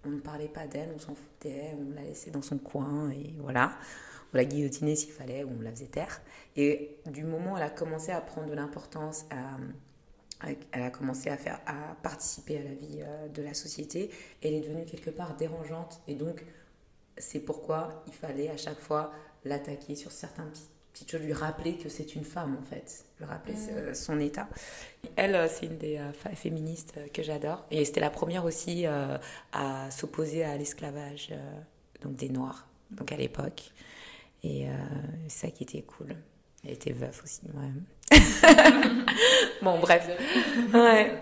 on 0.05 0.11
ne 0.11 0.21
parlait 0.21 0.49
pas 0.49 0.67
d'elle, 0.67 0.91
on 0.95 0.99
s'en 0.99 1.15
foutait, 1.15 1.75
on 1.79 1.95
la 1.95 2.03
laissait 2.03 2.31
dans 2.31 2.43
son 2.43 2.59
coin 2.59 3.11
et 3.11 3.35
voilà. 3.39 3.73
On 4.33 4.37
la 4.37 4.45
guillotinait 4.45 4.95
s'il 4.95 5.13
fallait 5.13 5.43
ou 5.45 5.51
on 5.59 5.63
la 5.63 5.71
faisait 5.71 5.87
taire. 5.87 6.21
Et 6.57 6.97
du 7.07 7.25
moment 7.25 7.55
où 7.55 7.57
elle 7.57 7.63
a 7.63 7.71
commencé 7.71 8.13
à 8.13 8.21
prendre 8.21 8.49
de 8.49 8.55
l'importance, 8.55 9.25
elle 10.43 10.83
a 10.83 10.91
commencé 10.91 11.31
à, 11.31 11.37
faire, 11.37 11.61
à 11.67 11.97
participer 12.03 12.59
à 12.59 12.63
la 12.63 12.75
vie 12.75 13.01
euh, 13.01 13.29
de 13.29 13.43
la 13.43 13.55
société, 13.55 14.11
elle 14.43 14.55
est 14.55 14.61
devenue 14.61 14.85
quelque 14.85 15.11
part 15.11 15.37
dérangeante. 15.37 16.01
Et 16.07 16.15
donc, 16.15 16.45
c'est 17.17 17.41
pourquoi 17.41 18.05
il 18.07 18.13
fallait 18.13 18.49
à 18.49 18.57
chaque 18.57 18.79
fois 18.79 19.13
l'attaquer 19.45 19.97
sur 19.97 20.13
certains 20.13 20.45
petits 20.45 20.69
choses, 21.07 21.21
lui 21.21 21.33
rappeler 21.33 21.75
que 21.75 21.89
c'est 21.89 22.15
une 22.15 22.25
femme 22.25 22.57
en 22.61 22.65
fait, 22.65 23.05
lui 23.19 23.27
rappeler 23.27 23.55
mm. 23.55 23.95
son 23.95 24.19
état. 24.21 24.49
Elle, 25.17 25.35
euh, 25.35 25.49
c'est 25.49 25.67
une 25.67 25.79
des 25.79 25.99
euh, 25.99 26.13
féministes 26.35 26.95
euh, 26.97 27.07
que 27.13 27.23
j'adore 27.23 27.65
et 27.71 27.85
c'était 27.85 28.01
la 28.01 28.11
première 28.11 28.45
aussi 28.45 28.87
à 28.87 29.91
s'opposer 29.91 30.45
à 30.45 30.57
l'esclavage 30.57 31.33
donc 32.03 32.17
des 32.17 32.29
Noirs, 32.29 32.67
donc 32.91 33.13
à 33.13 33.17
l'époque. 33.17 33.71
Et 34.45 34.67
ça 35.27 35.51
qui 35.51 35.65
était 35.65 35.83
cool. 35.83 36.15
Elle 36.65 36.73
était 36.73 36.93
veuf 36.93 37.23
aussi, 37.25 37.43
ouais. 37.55 38.19
bon, 39.63 39.79
bref. 39.81 40.09
Ouais. 40.73 41.21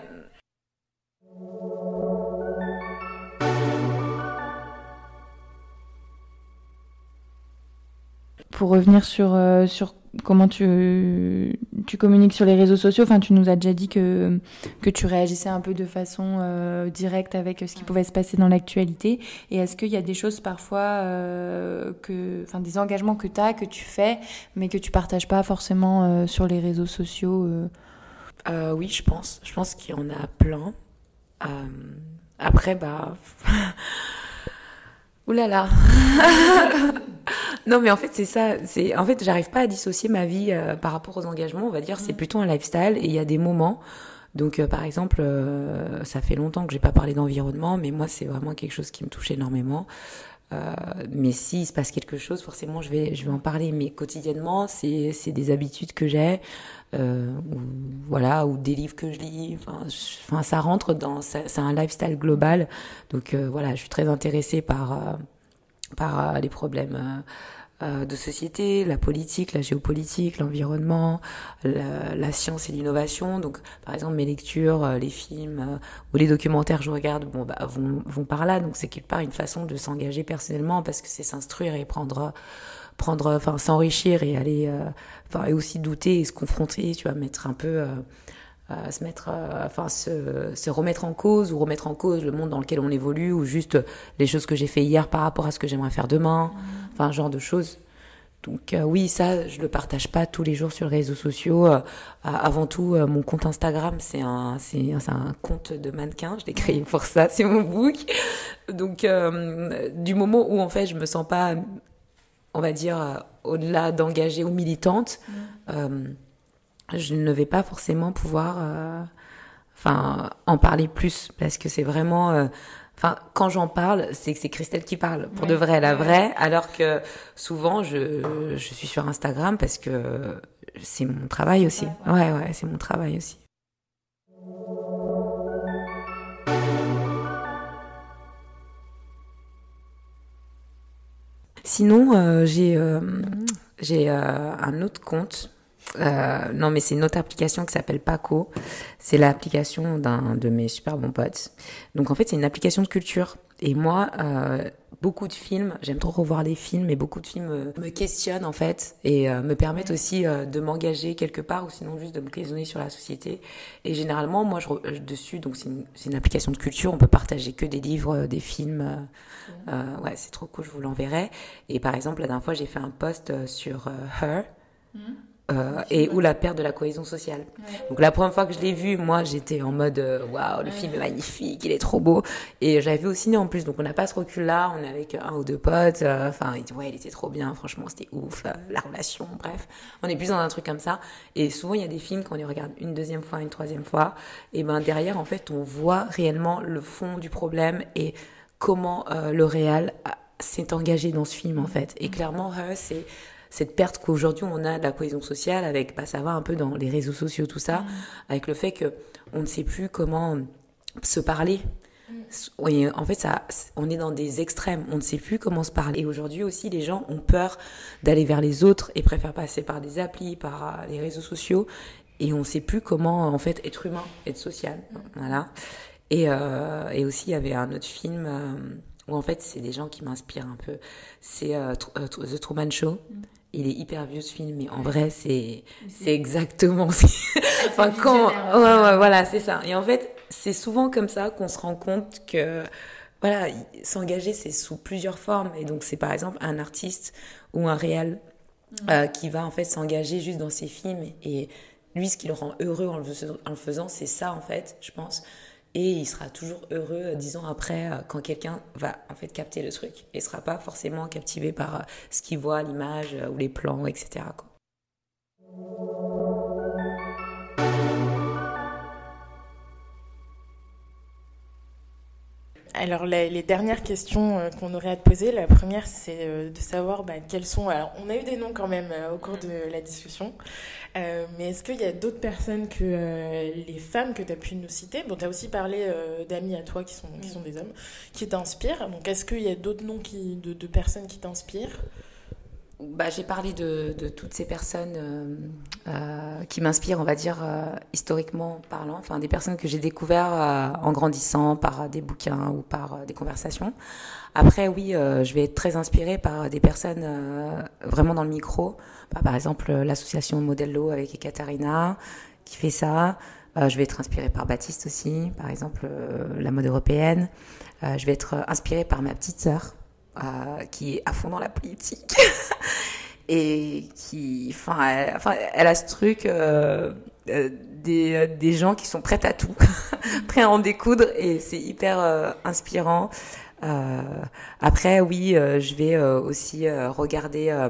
Pour 8.57 8.69
revenir 8.69 9.05
sur, 9.05 9.35
euh, 9.35 9.67
sur 9.67 9.93
comment 10.23 10.47
tu, 10.47 11.59
tu 11.85 11.95
communiques 11.97 12.33
sur 12.33 12.43
les 12.43 12.55
réseaux 12.55 12.75
sociaux, 12.75 13.03
enfin, 13.03 13.19
tu 13.19 13.33
nous 13.33 13.49
as 13.49 13.55
déjà 13.55 13.71
dit 13.71 13.87
que, 13.87 14.39
que 14.81 14.89
tu 14.89 15.05
réagissais 15.05 15.49
un 15.49 15.61
peu 15.61 15.75
de 15.75 15.85
façon 15.85 16.39
euh, 16.39 16.89
directe 16.89 17.35
avec 17.35 17.63
ce 17.67 17.75
qui 17.75 17.83
pouvait 17.83 18.03
se 18.03 18.11
passer 18.11 18.35
dans 18.35 18.47
l'actualité. 18.47 19.19
Et 19.51 19.57
est-ce 19.57 19.77
qu'il 19.77 19.89
y 19.89 19.95
a 19.95 20.01
des 20.01 20.15
choses 20.15 20.39
parfois, 20.39 20.79
euh, 20.79 21.93
que, 22.01 22.41
enfin, 22.47 22.59
des 22.59 22.79
engagements 22.79 23.13
que 23.15 23.27
tu 23.27 23.39
as, 23.39 23.53
que 23.53 23.65
tu 23.65 23.83
fais, 23.83 24.17
mais 24.55 24.69
que 24.69 24.79
tu 24.79 24.89
partages 24.89 25.27
pas 25.27 25.43
forcément 25.43 26.25
sur 26.25 26.47
les 26.47 26.59
réseaux 26.59 26.87
sociaux 26.87 27.69
Euh, 28.49 28.71
oui, 28.71 28.87
je 28.87 29.03
pense. 29.03 29.39
Je 29.43 29.53
pense 29.53 29.75
qu'il 29.75 29.93
y 29.95 29.99
en 29.99 30.09
a 30.09 30.25
plein. 30.39 30.73
Euh, 31.45 31.67
après, 32.39 32.73
bah. 32.73 33.17
Ouh. 35.27 35.33
non, 37.67 37.81
mais 37.81 37.91
en 37.91 37.97
fait, 37.97 38.09
c'est 38.13 38.25
ça. 38.25 38.55
C'est 38.65 38.95
en 38.95 39.05
fait, 39.05 39.23
j'arrive 39.23 39.49
pas 39.49 39.61
à 39.61 39.67
dissocier 39.67 40.09
ma 40.09 40.25
vie 40.25 40.51
euh, 40.51 40.75
par 40.75 40.91
rapport 40.91 41.17
aux 41.17 41.25
engagements. 41.25 41.67
On 41.67 41.71
va 41.71 41.81
dire, 41.81 41.99
c'est 41.99 42.13
plutôt 42.13 42.39
un 42.39 42.45
lifestyle. 42.45 42.97
Et 42.97 43.05
il 43.05 43.11
y 43.11 43.19
a 43.19 43.25
des 43.25 43.37
moments. 43.37 43.79
Donc, 44.35 44.63
par 44.67 44.83
exemple, 44.83 45.23
ça 46.03 46.21
fait 46.21 46.35
longtemps 46.35 46.67
que 46.67 46.73
j'ai 46.73 46.79
pas 46.79 46.91
parlé 46.91 47.15
d'environnement, 47.15 47.77
mais 47.77 47.89
moi, 47.89 48.07
c'est 48.07 48.25
vraiment 48.25 48.53
quelque 48.53 48.71
chose 48.71 48.91
qui 48.91 49.03
me 49.03 49.09
touche 49.09 49.31
énormément. 49.31 49.87
Euh, 50.53 50.73
mais 51.11 51.33
s'il 51.33 51.65
se 51.65 51.73
passe 51.73 51.91
quelque 51.91 52.17
chose, 52.17 52.41
forcément, 52.41 52.81
je 52.81 52.89
vais, 52.89 53.15
je 53.15 53.25
vais 53.25 53.31
en 53.31 53.39
parler. 53.39 53.71
Mais 53.71 53.89
quotidiennement, 53.89 54.67
c'est, 54.67 55.11
c'est 55.11 55.31
des 55.31 55.51
habitudes 55.51 55.93
que 55.93 56.07
j'ai, 56.07 56.41
euh, 56.95 57.33
ou, 57.51 57.59
voilà, 58.07 58.45
ou 58.47 58.57
des 58.57 58.75
livres 58.75 58.95
que 58.95 59.11
je 59.11 59.19
lis. 59.19 59.57
Enfin, 59.67 60.43
ça 60.43 60.61
rentre 60.61 60.93
dans, 60.93 61.21
c'est 61.21 61.59
un 61.59 61.73
lifestyle 61.73 62.17
global. 62.17 62.67
Donc 63.09 63.33
euh, 63.33 63.49
voilà, 63.49 63.71
je 63.71 63.81
suis 63.81 63.89
très 63.89 64.07
intéressée 64.07 64.61
par, 64.61 64.93
euh, 64.93 65.13
par 65.97 66.39
les 66.39 66.49
problèmes 66.49 67.23
euh, 67.83 68.05
de 68.05 68.15
société, 68.15 68.85
la 68.85 68.97
politique, 68.97 69.53
la 69.53 69.61
géopolitique, 69.61 70.39
l'environnement, 70.39 71.21
la, 71.63 72.15
la, 72.15 72.31
science 72.31 72.69
et 72.69 72.71
l'innovation. 72.71 73.39
Donc, 73.39 73.59
par 73.85 73.93
exemple, 73.93 74.15
mes 74.15 74.25
lectures, 74.25 74.83
euh, 74.83 74.97
les 74.97 75.11
films 75.11 75.59
euh, 75.59 75.77
ou 76.11 76.17
les 76.17 76.27
documentaires 76.27 76.79
que 76.79 76.85
je 76.85 76.89
regarde, 76.89 77.25
bon, 77.25 77.45
bah, 77.45 77.67
vont, 77.67 78.01
vont 78.07 78.25
par 78.25 78.47
là. 78.47 78.59
Donc, 78.59 78.77
c'est 78.77 78.87
quelque 78.87 79.07
part 79.07 79.19
une 79.19 79.31
façon 79.31 79.65
de 79.65 79.75
s'engager 79.75 80.23
personnellement 80.23 80.81
parce 80.81 81.03
que 81.03 81.07
c'est 81.07 81.21
s'instruire 81.21 81.75
et 81.75 81.85
prendre, 81.85 82.33
prendre, 82.97 83.35
enfin, 83.35 83.59
s'enrichir 83.59 84.23
et 84.23 84.35
aller, 84.35 84.73
enfin, 85.27 85.45
et 85.45 85.53
aussi 85.53 85.77
douter 85.77 86.19
et 86.19 86.25
se 86.25 86.31
confronter, 86.31 86.95
tu 86.95 87.07
vois, 87.07 87.13
mettre 87.15 87.45
un 87.45 87.53
peu 87.53 87.85
euh, 88.69 88.91
se 88.91 89.01
mettre, 89.01 89.29
enfin 89.65 89.87
se, 89.87 90.51
se, 90.53 90.69
remettre 90.69 91.05
en 91.05 91.13
cause 91.13 91.53
ou 91.53 91.59
remettre 91.59 91.87
en 91.87 91.95
cause 91.95 92.25
le 92.25 92.33
monde 92.33 92.49
dans 92.49 92.59
lequel 92.59 92.81
on 92.81 92.89
évolue 92.89 93.31
ou 93.31 93.45
juste 93.45 93.77
les 94.19 94.27
choses 94.27 94.45
que 94.45 94.57
j'ai 94.57 94.67
fait 94.67 94.83
hier 94.83 95.07
par 95.07 95.21
rapport 95.21 95.45
à 95.45 95.51
ce 95.51 95.59
que 95.59 95.69
j'aimerais 95.69 95.89
faire 95.89 96.09
demain, 96.09 96.51
enfin 96.97 97.11
genre 97.11 97.29
de 97.29 97.39
choses. 97.39 97.79
Donc 98.43 98.73
euh, 98.73 98.83
oui, 98.83 99.07
ça, 99.07 99.47
je 99.47 99.59
le 99.59 99.67
partage 99.67 100.09
pas 100.09 100.25
tous 100.25 100.43
les 100.43 100.55
jours 100.55 100.71
sur 100.71 100.89
les 100.89 100.97
réseaux 100.97 101.15
sociaux. 101.15 101.67
avant 102.23 102.67
tout, 102.67 102.95
mon 103.07 103.21
compte 103.21 103.45
Instagram, 103.45 103.95
c'est 103.99 104.21
un, 104.21 104.57
c'est, 104.59 104.93
un 105.07 105.35
compte 105.41 105.73
de 105.73 105.91
mannequin. 105.91 106.37
Je 106.39 106.45
l'ai 106.45 106.53
créé 106.53 106.81
pour 106.81 107.03
ça, 107.03 107.29
c'est 107.29 107.43
mon 107.43 107.61
book. 107.61 107.95
Donc 108.69 109.05
du 109.95 110.15
moment 110.15 110.47
où 110.49 110.59
en 110.59 110.69
fait, 110.69 110.85
je 110.85 110.95
me 110.95 111.05
sens 111.05 111.27
pas, 111.27 111.55
on 112.53 112.61
va 112.61 112.71
dire, 112.71 113.23
au-delà 113.43 113.91
d'engagée 113.91 114.43
ou 114.43 114.51
militante 114.51 115.19
je 116.93 117.15
ne 117.15 117.31
vais 117.31 117.45
pas 117.45 117.63
forcément 117.63 118.11
pouvoir 118.11 118.57
euh, 118.59 119.03
enfin 119.75 120.29
en 120.45 120.57
parler 120.57 120.87
plus 120.87 121.29
parce 121.37 121.57
que 121.57 121.69
c'est 121.69 121.83
vraiment 121.83 122.31
euh, 122.31 122.47
enfin 122.97 123.15
quand 123.33 123.49
j'en 123.49 123.67
parle 123.67 124.07
c'est 124.13 124.33
que 124.33 124.39
c'est 124.39 124.49
Christelle 124.49 124.83
qui 124.83 124.97
parle 124.97 125.29
pour 125.29 125.47
de 125.47 125.53
vrai 125.53 125.79
la 125.79 125.95
vraie. 125.95 126.33
Alors 126.37 126.71
que 126.71 127.01
souvent 127.35 127.83
je, 127.83 128.53
je 128.55 128.73
suis 128.73 128.87
sur 128.87 129.07
Instagram 129.07 129.57
parce 129.57 129.77
que 129.77 130.41
c'est 130.81 131.05
mon 131.05 131.27
travail 131.27 131.65
aussi. 131.65 131.87
Ouais 132.05 132.31
ouais 132.31 132.51
c'est 132.53 132.67
mon 132.67 132.77
travail 132.77 133.17
aussi. 133.17 133.37
Sinon, 141.67 142.13
euh, 142.15 142.45
j'ai 142.45 142.77
euh, 142.77 143.01
j'ai 143.81 144.09
euh, 144.09 144.55
un 144.55 144.81
autre 144.81 145.01
compte 145.01 145.51
euh, 145.99 146.51
non, 146.53 146.69
mais 146.69 146.79
c'est 146.79 146.95
une 146.95 147.03
autre 147.03 147.17
application 147.17 147.65
qui 147.65 147.73
s'appelle 147.73 147.99
Paco. 147.99 148.49
C'est 148.99 149.17
l'application 149.17 149.97
d'un 149.97 150.35
de 150.35 150.49
mes 150.49 150.67
super 150.67 150.97
bons 150.97 151.11
potes. 151.11 151.51
Donc 151.95 152.11
en 152.11 152.15
fait, 152.15 152.29
c'est 152.29 152.35
une 152.35 152.43
application 152.43 152.81
de 152.81 152.87
culture. 152.87 153.37
Et 153.59 153.73
moi, 153.73 154.09
euh, 154.19 154.69
beaucoup 155.01 155.27
de 155.27 155.33
films, 155.33 155.77
j'aime 155.81 155.99
trop 155.99 156.11
revoir 156.11 156.43
les 156.43 156.55
films, 156.55 156.89
et 156.89 156.95
beaucoup 156.95 157.19
de 157.19 157.27
films 157.27 157.49
euh, 157.51 157.71
me 157.77 157.89
questionnent 157.89 158.45
en 158.45 158.51
fait 158.51 158.95
et 159.03 159.29
euh, 159.29 159.41
me 159.41 159.55
permettent 159.55 159.91
aussi 159.91 160.25
euh, 160.25 160.45
de 160.45 160.59
m'engager 160.59 161.15
quelque 161.15 161.41
part 161.41 161.65
ou 161.65 161.69
sinon 161.69 161.97
juste 161.97 162.15
de 162.15 162.21
me 162.21 162.29
questionner 162.29 162.65
sur 162.65 162.79
la 162.79 162.89
société. 162.89 163.41
Et 163.83 163.93
généralement, 163.93 164.43
moi, 164.43 164.59
je, 164.59 164.99
dessus, 164.99 165.39
donc 165.39 165.55
c'est 165.55 165.65
une, 165.65 165.85
une, 166.05 166.15
application 166.15 166.51
de 166.51 166.57
culture, 166.57 166.93
on 166.93 166.97
peut 166.97 167.07
partager 167.07 167.53
que 167.53 167.65
des 167.65 167.79
livres, 167.79 168.25
des 168.25 168.39
films. 168.39 169.07
ouais, 169.67 170.13
c'est 170.15 170.31
trop 170.31 170.47
cool, 170.47 170.65
je 170.65 170.71
vous 170.71 170.81
l'enverrai. 170.81 171.29
Et 171.69 171.79
par 171.79 171.95
exemple, 171.95 172.21
la 172.21 172.27
dernière 172.27 172.43
fois, 172.43 172.53
j'ai 172.53 172.65
fait 172.65 172.79
un 172.79 172.89
post 172.89 173.45
sur 173.45 173.89
Her. 174.21 174.43
Mmh. 174.93 174.99
Euh, 175.49 175.81
et 175.89 176.09
ou 176.09 176.19
la 176.19 176.33
perte 176.33 176.57
de 176.57 176.63
la 176.63 176.73
cohésion 176.73 177.05
sociale. 177.05 177.45
Donc 177.87 178.01
la 178.01 178.11
première 178.11 178.33
fois 178.33 178.45
que 178.45 178.53
je 178.53 178.59
l'ai 178.59 178.73
vu, 178.73 178.97
moi 178.97 179.23
j'étais 179.23 179.61
en 179.61 179.71
mode 179.71 179.97
euh, 179.97 180.25
waouh, 180.25 180.61
le 180.61 180.71
film 180.71 180.93
est 180.93 180.97
magnifique, 180.97 181.63
il 181.63 181.71
est 181.71 181.79
trop 181.79 182.01
beau. 182.01 182.21
Et 182.59 182.81
j'avais 182.81 182.97
vu 182.97 183.07
au 183.07 183.13
ciné 183.13 183.37
en 183.37 183.47
plus, 183.47 183.63
donc 183.63 183.75
on 183.79 183.83
n'a 183.83 183.93
pas 183.93 184.07
ce 184.07 184.15
recul-là, 184.15 184.73
on 184.77 184.83
est 184.83 184.89
avec 184.89 185.15
un 185.15 185.31
ou 185.35 185.45
deux 185.45 185.57
potes. 185.57 186.01
Euh, 186.01 186.27
enfin, 186.27 186.53
ouais, 186.75 186.89
il 186.89 186.95
était 186.95 187.09
trop 187.11 187.29
bien, 187.29 187.53
franchement, 187.53 187.85
c'était 187.87 188.09
ouf, 188.11 188.43
la 188.69 188.81
relation, 188.81 189.25
bref. 189.39 189.69
On 190.03 190.09
est 190.09 190.17
plus 190.17 190.27
dans 190.27 190.37
un 190.37 190.49
truc 190.49 190.65
comme 190.65 190.79
ça. 190.79 190.99
Et 191.35 191.49
souvent 191.49 191.75
il 191.75 191.81
y 191.81 191.85
a 191.85 191.87
des 191.87 191.99
films 191.99 192.25
quand 192.25 192.35
on 192.35 192.37
les 192.37 192.43
regarde 192.43 192.73
une 192.81 192.93
deuxième 192.93 193.23
fois, 193.23 193.39
une 193.41 193.49
troisième 193.49 193.85
fois, 193.85 194.15
et 194.51 194.63
ben 194.63 194.81
derrière 194.81 195.17
en 195.17 195.25
fait 195.25 195.49
on 195.49 195.63
voit 195.63 196.07
réellement 196.09 196.59
le 196.59 196.81
fond 196.81 197.17
du 197.17 197.29
problème 197.29 197.83
et 197.95 198.13
comment 198.59 199.05
le 199.31 199.45
réel 199.45 199.93
s'est 200.39 200.73
engagé 200.73 201.13
dans 201.13 201.23
ce 201.23 201.35
film 201.35 201.57
en 201.59 201.67
fait. 201.67 201.95
Et 201.99 202.09
clairement, 202.09 202.51
c'est 202.75 203.05
cette 203.49 203.75
perte 203.75 203.99
qu'aujourd'hui 203.99 204.45
on 204.45 204.63
a 204.65 204.77
de 204.77 204.83
la 204.83 204.91
cohésion 204.91 205.21
sociale 205.21 205.63
avec, 205.63 205.95
bah, 205.95 206.05
ça 206.05 206.21
va 206.21 206.31
un 206.31 206.41
peu 206.41 206.55
dans 206.55 206.75
les 206.75 206.89
réseaux 206.89 207.13
sociaux, 207.13 207.45
tout 207.45 207.59
ça, 207.59 207.79
mm. 207.79 207.87
avec 208.29 208.47
le 208.47 208.53
fait 208.53 208.71
que 208.71 208.93
on 209.33 209.41
ne 209.41 209.45
sait 209.45 209.63
plus 209.63 209.89
comment 209.89 210.37
se 211.03 211.19
parler. 211.19 211.59
Mm. 212.09 212.91
en 212.95 213.05
fait, 213.05 213.15
ça, 213.15 213.43
on 213.75 213.89
est 213.89 213.97
dans 213.97 214.11
des 214.11 214.41
extrêmes. 214.41 214.85
On 214.91 214.97
ne 214.97 215.01
sait 215.01 215.17
plus 215.17 215.39
comment 215.39 215.63
se 215.63 215.71
parler. 215.71 216.01
Et 216.01 216.05
aujourd'hui 216.05 216.43
aussi, 216.43 216.69
les 216.69 216.81
gens 216.81 217.05
ont 217.09 217.19
peur 217.19 217.57
d'aller 218.03 218.25
vers 218.25 218.41
les 218.41 218.63
autres 218.63 218.91
et 218.95 219.03
préfèrent 219.03 219.33
passer 219.33 219.61
par 219.61 219.81
des 219.81 219.99
applis, 219.99 220.35
par 220.35 220.81
euh, 220.81 220.85
les 220.89 220.99
réseaux 220.99 221.21
sociaux. 221.21 221.67
Et 222.19 222.33
on 222.33 222.39
ne 222.39 222.43
sait 222.43 222.61
plus 222.61 222.81
comment, 222.81 223.27
en 223.27 223.37
fait, 223.37 223.61
être 223.65 223.85
humain, 223.85 224.03
être 224.25 224.37
social. 224.37 224.79
Mm. 224.91 224.97
Voilà. 225.15 225.49
Et, 226.09 226.25
euh, 226.27 226.89
et 226.89 227.05
aussi, 227.05 227.29
il 227.29 227.31
y 227.31 227.35
avait 227.35 227.53
un 227.53 227.71
autre 227.71 227.85
film 227.85 228.25
euh, 228.25 228.55
où, 229.07 229.15
en 229.15 229.21
fait, 229.21 229.41
c'est 229.41 229.59
des 229.59 229.71
gens 229.71 229.87
qui 229.87 230.03
m'inspirent 230.03 230.47
un 230.47 230.57
peu. 230.65 230.77
C'est 231.21 231.55
euh, 231.55 231.73
euh 231.97 232.07
The 232.07 232.39
Truman 232.39 232.71
Show 232.71 232.99
il 233.57 233.67
est 233.67 233.73
hyper 233.73 234.05
vieux 234.05 234.21
ce 234.21 234.33
film, 234.33 234.55
mais 234.55 234.69
en 234.69 234.83
vrai, 234.83 235.09
c'est 235.09 235.63
c'est 235.89 236.13
exactement. 236.13 236.85
enfin, 237.67 237.91
quand, 237.91 238.27
ouais, 238.27 238.81
ouais, 238.83 238.97
voilà, 238.97 239.25
c'est 239.25 239.39
ça. 239.39 239.61
Et 239.65 239.73
en 239.73 239.81
fait, 239.81 240.15
c'est 240.29 240.53
souvent 240.53 240.91
comme 240.91 241.09
ça 241.09 241.31
qu'on 241.31 241.47
se 241.47 241.57
rend 241.57 241.75
compte 241.75 242.21
que 242.27 242.63
voilà, 243.21 243.47
s'engager, 243.81 244.33
c'est 244.33 244.51
sous 244.51 244.77
plusieurs 244.77 245.17
formes. 245.17 245.51
Et 245.59 245.65
donc, 245.65 245.83
c'est 245.83 245.97
par 245.97 246.11
exemple 246.11 246.37
un 246.39 246.59
artiste 246.59 247.13
ou 247.53 247.67
un 247.67 247.75
réal 247.75 248.19
mm. 248.83 248.89
euh, 248.91 249.07
qui 249.07 249.29
va 249.29 249.43
en 249.43 249.51
fait 249.51 249.63
s'engager 249.63 250.19
juste 250.19 250.37
dans 250.37 250.51
ses 250.51 250.67
films. 250.67 251.03
Et 251.23 251.49
lui, 251.95 252.09
ce 252.09 252.17
qui 252.17 252.27
le 252.27 252.33
rend 252.33 252.53
heureux 252.59 252.87
en 252.87 252.97
le 252.97 253.55
faisant, 253.55 253.87
c'est 253.87 254.05
ça 254.05 254.33
en 254.33 254.41
fait, 254.41 254.77
je 254.81 254.91
pense 254.91 255.23
et 255.77 255.91
il 255.91 256.07
sera 256.07 256.27
toujours 256.27 256.61
heureux 256.71 257.03
euh, 257.03 257.15
dix 257.15 257.37
ans 257.37 257.45
après 257.45 257.91
euh, 257.91 257.97
quand 258.07 258.19
quelqu'un 258.19 258.59
va 258.73 258.97
en 259.11 259.13
fait 259.13 259.27
capter 259.27 259.61
le 259.61 259.71
truc 259.71 260.05
et 260.11 260.21
sera 260.21 260.41
pas 260.41 260.57
forcément 260.57 261.07
captivé 261.07 261.51
par 261.51 261.75
euh, 261.75 261.83
ce 262.09 262.23
qu'il 262.23 262.39
voit, 262.39 262.63
l'image 262.63 263.15
ou 263.31 263.37
les 263.37 263.47
plans, 263.47 263.85
etc. 263.85 264.25
Alors 272.79 273.05
les, 273.05 273.43
dernières 273.43 273.81
questions 273.81 274.37
euh, 274.37 274.49
qu'on 274.51 274.73
aurait 274.73 274.91
à 274.91 274.95
te 274.95 275.09
poser, 275.09 275.31
la 275.31 275.47
première 275.47 275.87
c'est 275.87 276.19
euh, 276.21 276.51
de 276.51 276.59
savoir 276.59 277.03
bah, 277.03 277.13
quels 277.27 277.45
sont... 277.45 277.69
Alors 277.69 277.91
on 278.03 278.09
a 278.09 278.15
eu 278.15 278.23
des 278.23 278.37
noms 278.37 278.53
quand 278.53 278.67
même 278.67 278.89
euh, 278.91 279.13
au 279.13 279.17
cours 279.17 279.37
de 279.37 279.71
la 279.71 279.81
discussion, 279.81 280.33
mais 280.95 281.49
est-ce 281.49 281.63
qu'il 281.63 281.79
y 281.79 281.83
a 281.83 281.91
d'autres 281.91 282.19
personnes 282.19 282.67
que 282.67 282.83
les 282.83 283.79
femmes 283.79 284.15
que 284.15 284.23
tu 284.23 284.31
as 284.31 284.35
pu 284.35 284.55
nous 284.55 284.69
citer? 284.69 285.03
Bon, 285.07 285.15
tu 285.15 285.25
as 285.25 285.29
aussi 285.29 285.47
parlé 285.47 285.85
d'amis 286.27 286.55
à 286.55 286.63
toi 286.63 286.83
qui 286.83 286.95
sont, 286.95 287.07
qui 287.21 287.29
sont 287.29 287.41
des 287.41 287.57
hommes, 287.57 287.71
qui 288.13 288.27
t'inspirent. 288.27 288.89
Donc 288.89 289.07
est-ce 289.07 289.23
qu'il 289.23 289.43
y 289.43 289.51
a 289.51 289.55
d'autres 289.55 289.83
noms 289.83 289.99
qui, 289.99 290.35
de, 290.35 290.53
de 290.53 290.67
personnes 290.67 291.05
qui 291.05 291.19
t'inspirent? 291.19 291.83
Bah, 292.79 293.09
j'ai 293.09 293.23
parlé 293.23 293.53
de, 293.53 293.95
de, 293.97 294.07
toutes 294.07 294.35
ces 294.35 294.45
personnes 294.45 294.93
euh, 294.95 295.35
euh, 295.87 296.43
qui 296.43 296.61
m'inspirent, 296.61 296.99
on 296.99 297.03
va 297.03 297.15
dire, 297.15 297.39
euh, 297.41 297.75
historiquement 297.91 298.61
parlant, 298.69 298.97
enfin 298.99 299.17
des 299.17 299.27
personnes 299.27 299.57
que 299.57 299.67
j'ai 299.67 299.79
découvertes 299.79 300.31
euh, 300.33 300.73
en 300.83 300.91
grandissant 300.91 301.55
par 301.55 301.89
des 301.89 302.01
bouquins 302.01 302.49
ou 302.49 302.61
par 302.61 303.05
des 303.07 303.15
conversations. 303.15 303.73
Après, 304.35 304.67
oui, 304.67 304.91
je 304.91 305.33
vais 305.33 305.45
être 305.45 305.55
très 305.55 305.75
inspirée 305.75 306.19
par 306.19 306.51
des 306.51 306.59
personnes 306.59 307.03
vraiment 307.81 308.13
dans 308.13 308.23
le 308.23 308.29
micro, 308.29 308.77
bah, 309.11 309.21
par 309.23 309.33
exemple 309.33 309.71
l'association 309.71 310.39
Modello 310.41 310.91
avec 310.91 311.15
Ekaterina 311.15 311.97
qui 312.45 312.57
fait 312.57 312.69
ça. 312.69 313.17
je 313.55 313.75
vais 313.75 313.83
être 313.83 313.99
inspirée 313.99 314.29
par 314.29 314.45
Baptiste 314.45 314.85
aussi, 314.85 315.31
par 315.37 315.49
exemple 315.49 315.89
la 316.37 316.51
mode 316.51 316.67
européenne. 316.67 317.29
je 317.81 318.05
vais 318.05 318.11
être 318.11 318.35
inspirée 318.47 318.85
par 318.85 319.01
ma 319.01 319.15
petite 319.15 319.39
sœur 319.39 319.73
euh, 320.23 320.63
qui 320.65 320.95
est 320.95 321.03
à 321.05 321.13
fond 321.13 321.29
dans 321.29 321.39
la 321.39 321.49
politique 321.49 322.15
et 323.29 323.85
qui, 323.95 324.53
enfin, 324.53 324.87
elle, 324.87 325.15
enfin, 325.15 325.35
elle 325.53 325.67
a 325.67 325.75
ce 325.75 325.85
truc. 325.85 326.25
Euh, 326.25 326.93
des, 327.83 328.25
des, 328.25 328.53
gens 328.53 328.73
qui 328.73 328.87
sont 328.87 329.01
prêts 329.01 329.25
à 329.25 329.33
tout, 329.33 329.53
prêts 330.29 330.43
à 330.43 330.49
en 330.49 330.59
découdre, 330.59 331.07
et 331.17 331.39
c'est 331.39 331.59
hyper 331.59 331.99
inspirant. 332.45 333.09
Euh, 333.63 334.01
après, 334.61 334.99
oui, 334.99 335.35
euh, 335.35 335.59
je 335.59 335.73
vais 335.75 335.95
euh, 335.95 336.21
aussi 336.21 336.69
regarder 336.69 337.67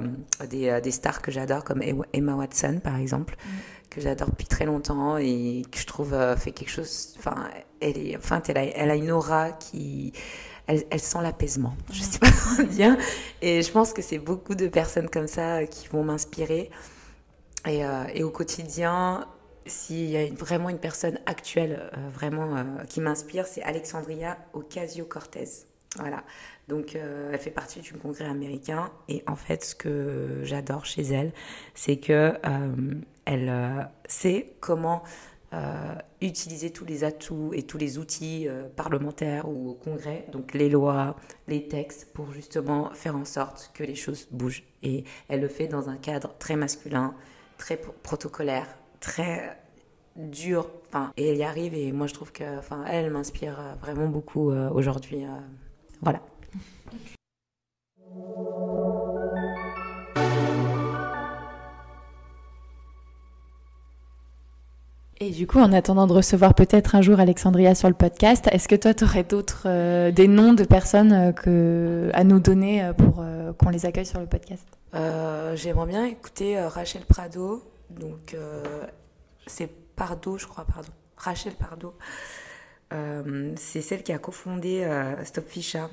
des, 0.50 0.80
des, 0.82 0.92
stars 0.92 1.22
que 1.22 1.32
j'adore, 1.32 1.64
comme 1.64 1.82
Emma 2.14 2.36
Watson, 2.36 2.80
par 2.84 2.98
exemple, 2.98 3.36
mm. 3.36 3.50
que 3.90 4.02
j'adore 4.02 4.30
depuis 4.30 4.48
très 4.48 4.66
longtemps 4.66 5.18
et 5.18 5.64
que 5.72 5.80
je 5.80 5.86
trouve 5.86 6.16
fait 6.38 6.52
quelque 6.52 6.72
chose. 6.72 7.16
Enfin, 7.18 7.36
elle 7.80 7.98
est, 7.98 8.18
enfin, 8.18 8.42
elle 8.48 8.58
a, 8.58 8.64
elle 8.64 8.92
a 8.92 8.96
une 8.96 9.12
aura 9.12 9.52
qui 9.52 10.14
elle, 10.68 10.84
elle, 10.90 11.00
sent 11.00 11.20
l'apaisement. 11.22 11.76
Je 11.92 12.02
sais 12.02 12.20
pas 12.20 12.27
Et 13.42 13.62
je 13.62 13.72
pense 13.72 13.94
que 13.94 14.02
c'est 14.02 14.20
beaucoup 14.20 14.56
de 14.56 14.68
personnes 14.68 15.10
comme 15.10 15.28
ça 15.28 15.66
qui 15.66 15.88
vont 15.88 16.04
m'inspirer. 16.04 16.70
Et, 17.66 17.86
euh, 17.86 18.04
et, 18.14 18.24
au 18.24 18.30
quotidien, 18.30 19.28
s'il 19.66 20.10
y 20.10 20.18
a 20.18 20.26
vraiment 20.34 20.70
une 20.70 20.80
personne 20.80 21.20
actuelle 21.26 21.92
vraiment 22.14 22.66
qui 22.88 23.02
m'inspire, 23.02 23.46
c'est 23.46 23.64
Alexandria 23.64 24.38
Ocasio-Cortez. 24.54 25.68
Voilà. 25.98 26.24
Donc, 26.68 26.96
euh, 26.96 27.32
elle 27.34 27.40
fait 27.40 27.52
partie 27.52 27.80
du 27.80 27.94
congrès 27.94 28.26
américain. 28.26 28.92
Et 29.08 29.24
en 29.28 29.36
fait, 29.36 29.64
ce 29.64 29.76
que 29.76 30.42
j'adore 30.44 30.86
chez 30.86 31.04
elle, 31.04 31.32
c'est 31.74 31.98
que 31.98 32.34
euh, 32.46 32.94
elle 33.26 33.50
euh, 33.50 33.82
sait 34.08 34.54
comment 34.60 35.04
utiliser 36.22 36.72
tous 36.72 36.86
les 36.86 37.04
atouts 37.04 37.52
et 37.54 37.64
tous 37.64 37.78
les 37.78 37.98
outils 37.98 38.48
parlementaires 38.76 39.48
ou 39.48 39.70
au 39.70 39.74
congrès, 39.74 40.26
donc 40.32 40.54
les 40.54 40.70
lois, 40.70 41.16
les 41.48 41.68
textes, 41.68 42.12
pour 42.14 42.32
justement 42.34 42.90
faire 42.94 43.16
en 43.16 43.26
sorte 43.26 43.72
que 43.74 43.84
les 43.84 43.96
choses 43.96 44.28
bougent. 44.32 44.64
Et 44.84 45.04
elle 45.30 45.42
le 45.42 45.48
fait 45.48 45.68
dans 45.68 45.90
un 45.90 45.98
cadre 45.98 46.36
très 46.38 46.56
masculin, 46.56 47.16
très 47.58 47.78
protocolaire, 47.78 48.68
très 49.00 49.58
dur. 50.16 50.70
Enfin, 50.88 51.12
et 51.18 51.30
elle 51.30 51.38
y 51.38 51.44
arrive. 51.44 51.74
Et 51.74 51.92
moi, 51.92 52.08
je 52.08 52.14
trouve 52.14 52.32
que, 52.32 52.58
enfin, 52.58 52.84
elle 52.88 53.10
m'inspire 53.12 53.78
vraiment 53.82 54.08
beaucoup 54.08 54.52
aujourd'hui. 54.52 55.26
Voilà. 56.02 56.22
Et 65.20 65.32
du 65.32 65.48
coup, 65.48 65.60
en 65.60 65.74
attendant 65.74 66.06
de 66.06 66.14
recevoir 66.14 66.54
peut-être 66.54 66.96
un 66.96 67.02
jour 67.02 67.20
Alexandria 67.20 67.74
sur 67.74 67.88
le 67.88 67.96
podcast, 67.96 68.48
est-ce 68.52 68.68
que 68.68 68.76
toi, 68.76 68.94
tu 68.94 69.04
aurais 69.04 69.24
d'autres, 69.24 69.64
euh, 69.66 70.12
des 70.12 70.28
noms 70.28 70.54
de 70.54 70.64
personnes 70.64 71.12
euh, 71.12 71.32
que, 71.32 72.12
à 72.14 72.24
nous 72.24 72.40
donner 72.40 72.84
euh, 72.84 72.94
pour 72.94 73.24
qu'on 73.58 73.70
les 73.70 73.86
accueille 73.86 74.06
sur 74.06 74.20
le 74.20 74.28
podcast? 74.28 74.66
J'aimerais 75.56 75.88
bien 75.88 76.06
écouter 76.06 76.60
Rachel 76.60 77.04
Prado. 77.04 77.64
Donc, 77.90 78.36
c'est 79.48 79.70
Pardo, 79.96 80.38
je 80.38 80.46
crois, 80.46 80.66
pardon. 80.66 80.90
Rachel 81.18 81.54
Pardo. 81.54 81.96
Euh, 82.94 83.54
c'est 83.58 83.82
celle 83.82 84.04
qui 84.04 84.14
a 84.14 84.18
cofondé 84.18 84.84
euh, 84.84 85.24
Stop 85.26 85.48
Fisha. 85.48 85.90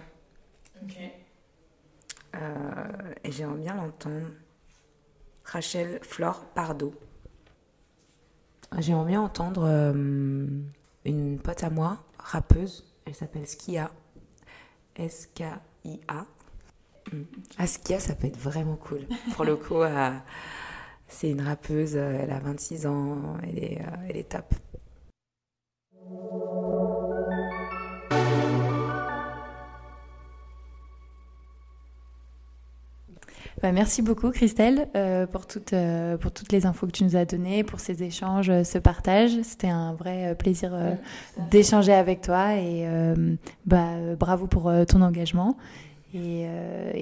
Euh, 2.34 3.14
et 3.24 3.32
j'aimerais 3.32 3.58
bien 3.58 3.74
l'entendre. 3.74 4.26
Rachel 5.44 5.98
Flore 6.02 6.44
Pardo. 6.54 6.94
J'aimerais 8.78 9.06
bien 9.06 9.22
entendre 9.22 9.64
une 11.04 11.38
pote 11.38 11.62
à 11.62 11.70
moi, 11.70 12.04
rappeuse. 12.18 12.84
Elle 13.06 13.14
s'appelle 13.14 13.46
Skia. 13.46 13.90
S-K-I-A. 14.96 16.26
Hmm. 17.12 17.22
Ah, 17.58 17.66
Skia, 17.66 18.00
ça 18.00 18.14
peut 18.14 18.26
être 18.26 18.38
vraiment 18.38 18.76
cool. 18.76 19.06
Pour 19.34 19.44
le 19.44 19.56
coup, 19.56 19.82
c'est 21.08 21.30
une 21.30 21.42
rappeuse. 21.42 21.96
Elle 21.96 22.30
a 22.30 22.38
26 22.38 22.86
ans. 22.86 23.36
Elle 23.42 23.58
est, 23.58 23.82
elle 24.08 24.16
est 24.16 24.28
top. 24.30 24.54
Bah, 33.64 33.72
merci 33.72 34.02
beaucoup 34.02 34.30
Christelle 34.30 34.88
euh, 34.94 35.26
pour, 35.26 35.46
toutes, 35.46 35.72
euh, 35.72 36.18
pour 36.18 36.32
toutes 36.32 36.52
les 36.52 36.66
infos 36.66 36.86
que 36.86 36.92
tu 36.92 37.02
nous 37.02 37.16
as 37.16 37.24
données, 37.24 37.64
pour 37.64 37.80
ces 37.80 38.02
échanges, 38.02 38.50
euh, 38.50 38.62
ce 38.62 38.76
partage. 38.76 39.40
C'était 39.42 39.70
un 39.70 39.94
vrai 39.94 40.34
plaisir 40.38 40.76
d'échanger 41.50 41.94
avec 41.94 42.20
toi 42.20 42.56
et 42.56 42.86
bah, 43.64 43.88
bravo 44.18 44.46
pour 44.46 44.70
ton 44.86 45.00
engagement. 45.00 45.56
Et, 46.12 46.46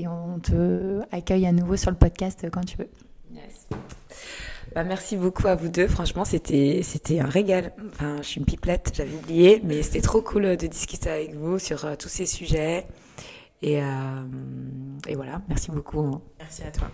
on 0.06 0.38
te 0.38 1.00
accueille 1.10 1.46
à 1.46 1.52
nouveau 1.52 1.76
sur 1.76 1.90
le 1.90 1.96
podcast 1.96 2.46
quand 2.52 2.64
tu 2.64 2.76
veux. 2.76 2.88
Bah, 4.76 4.84
merci 4.84 5.16
beaucoup 5.16 5.48
à 5.48 5.56
vous 5.56 5.68
deux. 5.68 5.88
Franchement, 5.88 6.24
c'était 6.24 6.82
c'était 6.84 7.18
un 7.18 7.26
régal. 7.26 7.72
Enfin, 7.88 8.18
je 8.18 8.28
suis 8.28 8.38
une 8.38 8.46
pipelette, 8.46 8.92
j'avais 8.94 9.16
oublié, 9.16 9.60
mais 9.64 9.82
c'était 9.82 10.00
trop 10.00 10.22
cool 10.22 10.56
de 10.56 10.66
discuter 10.68 11.10
avec 11.10 11.34
vous 11.34 11.58
sur 11.58 11.98
tous 11.98 12.08
ces 12.08 12.26
sujets. 12.26 12.86
Et, 13.62 13.80
euh, 13.80 14.24
et 15.06 15.14
voilà, 15.14 15.40
merci 15.48 15.70
beaucoup. 15.70 16.20
Merci 16.38 16.62
à 16.64 16.70
toi. 16.70 16.88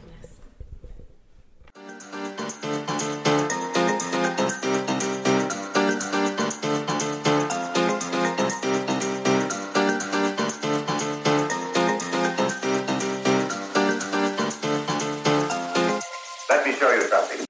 Let 16.51 16.67
me 16.67 16.73
show 16.75 16.91
you 16.93 17.09
something. 17.09 17.48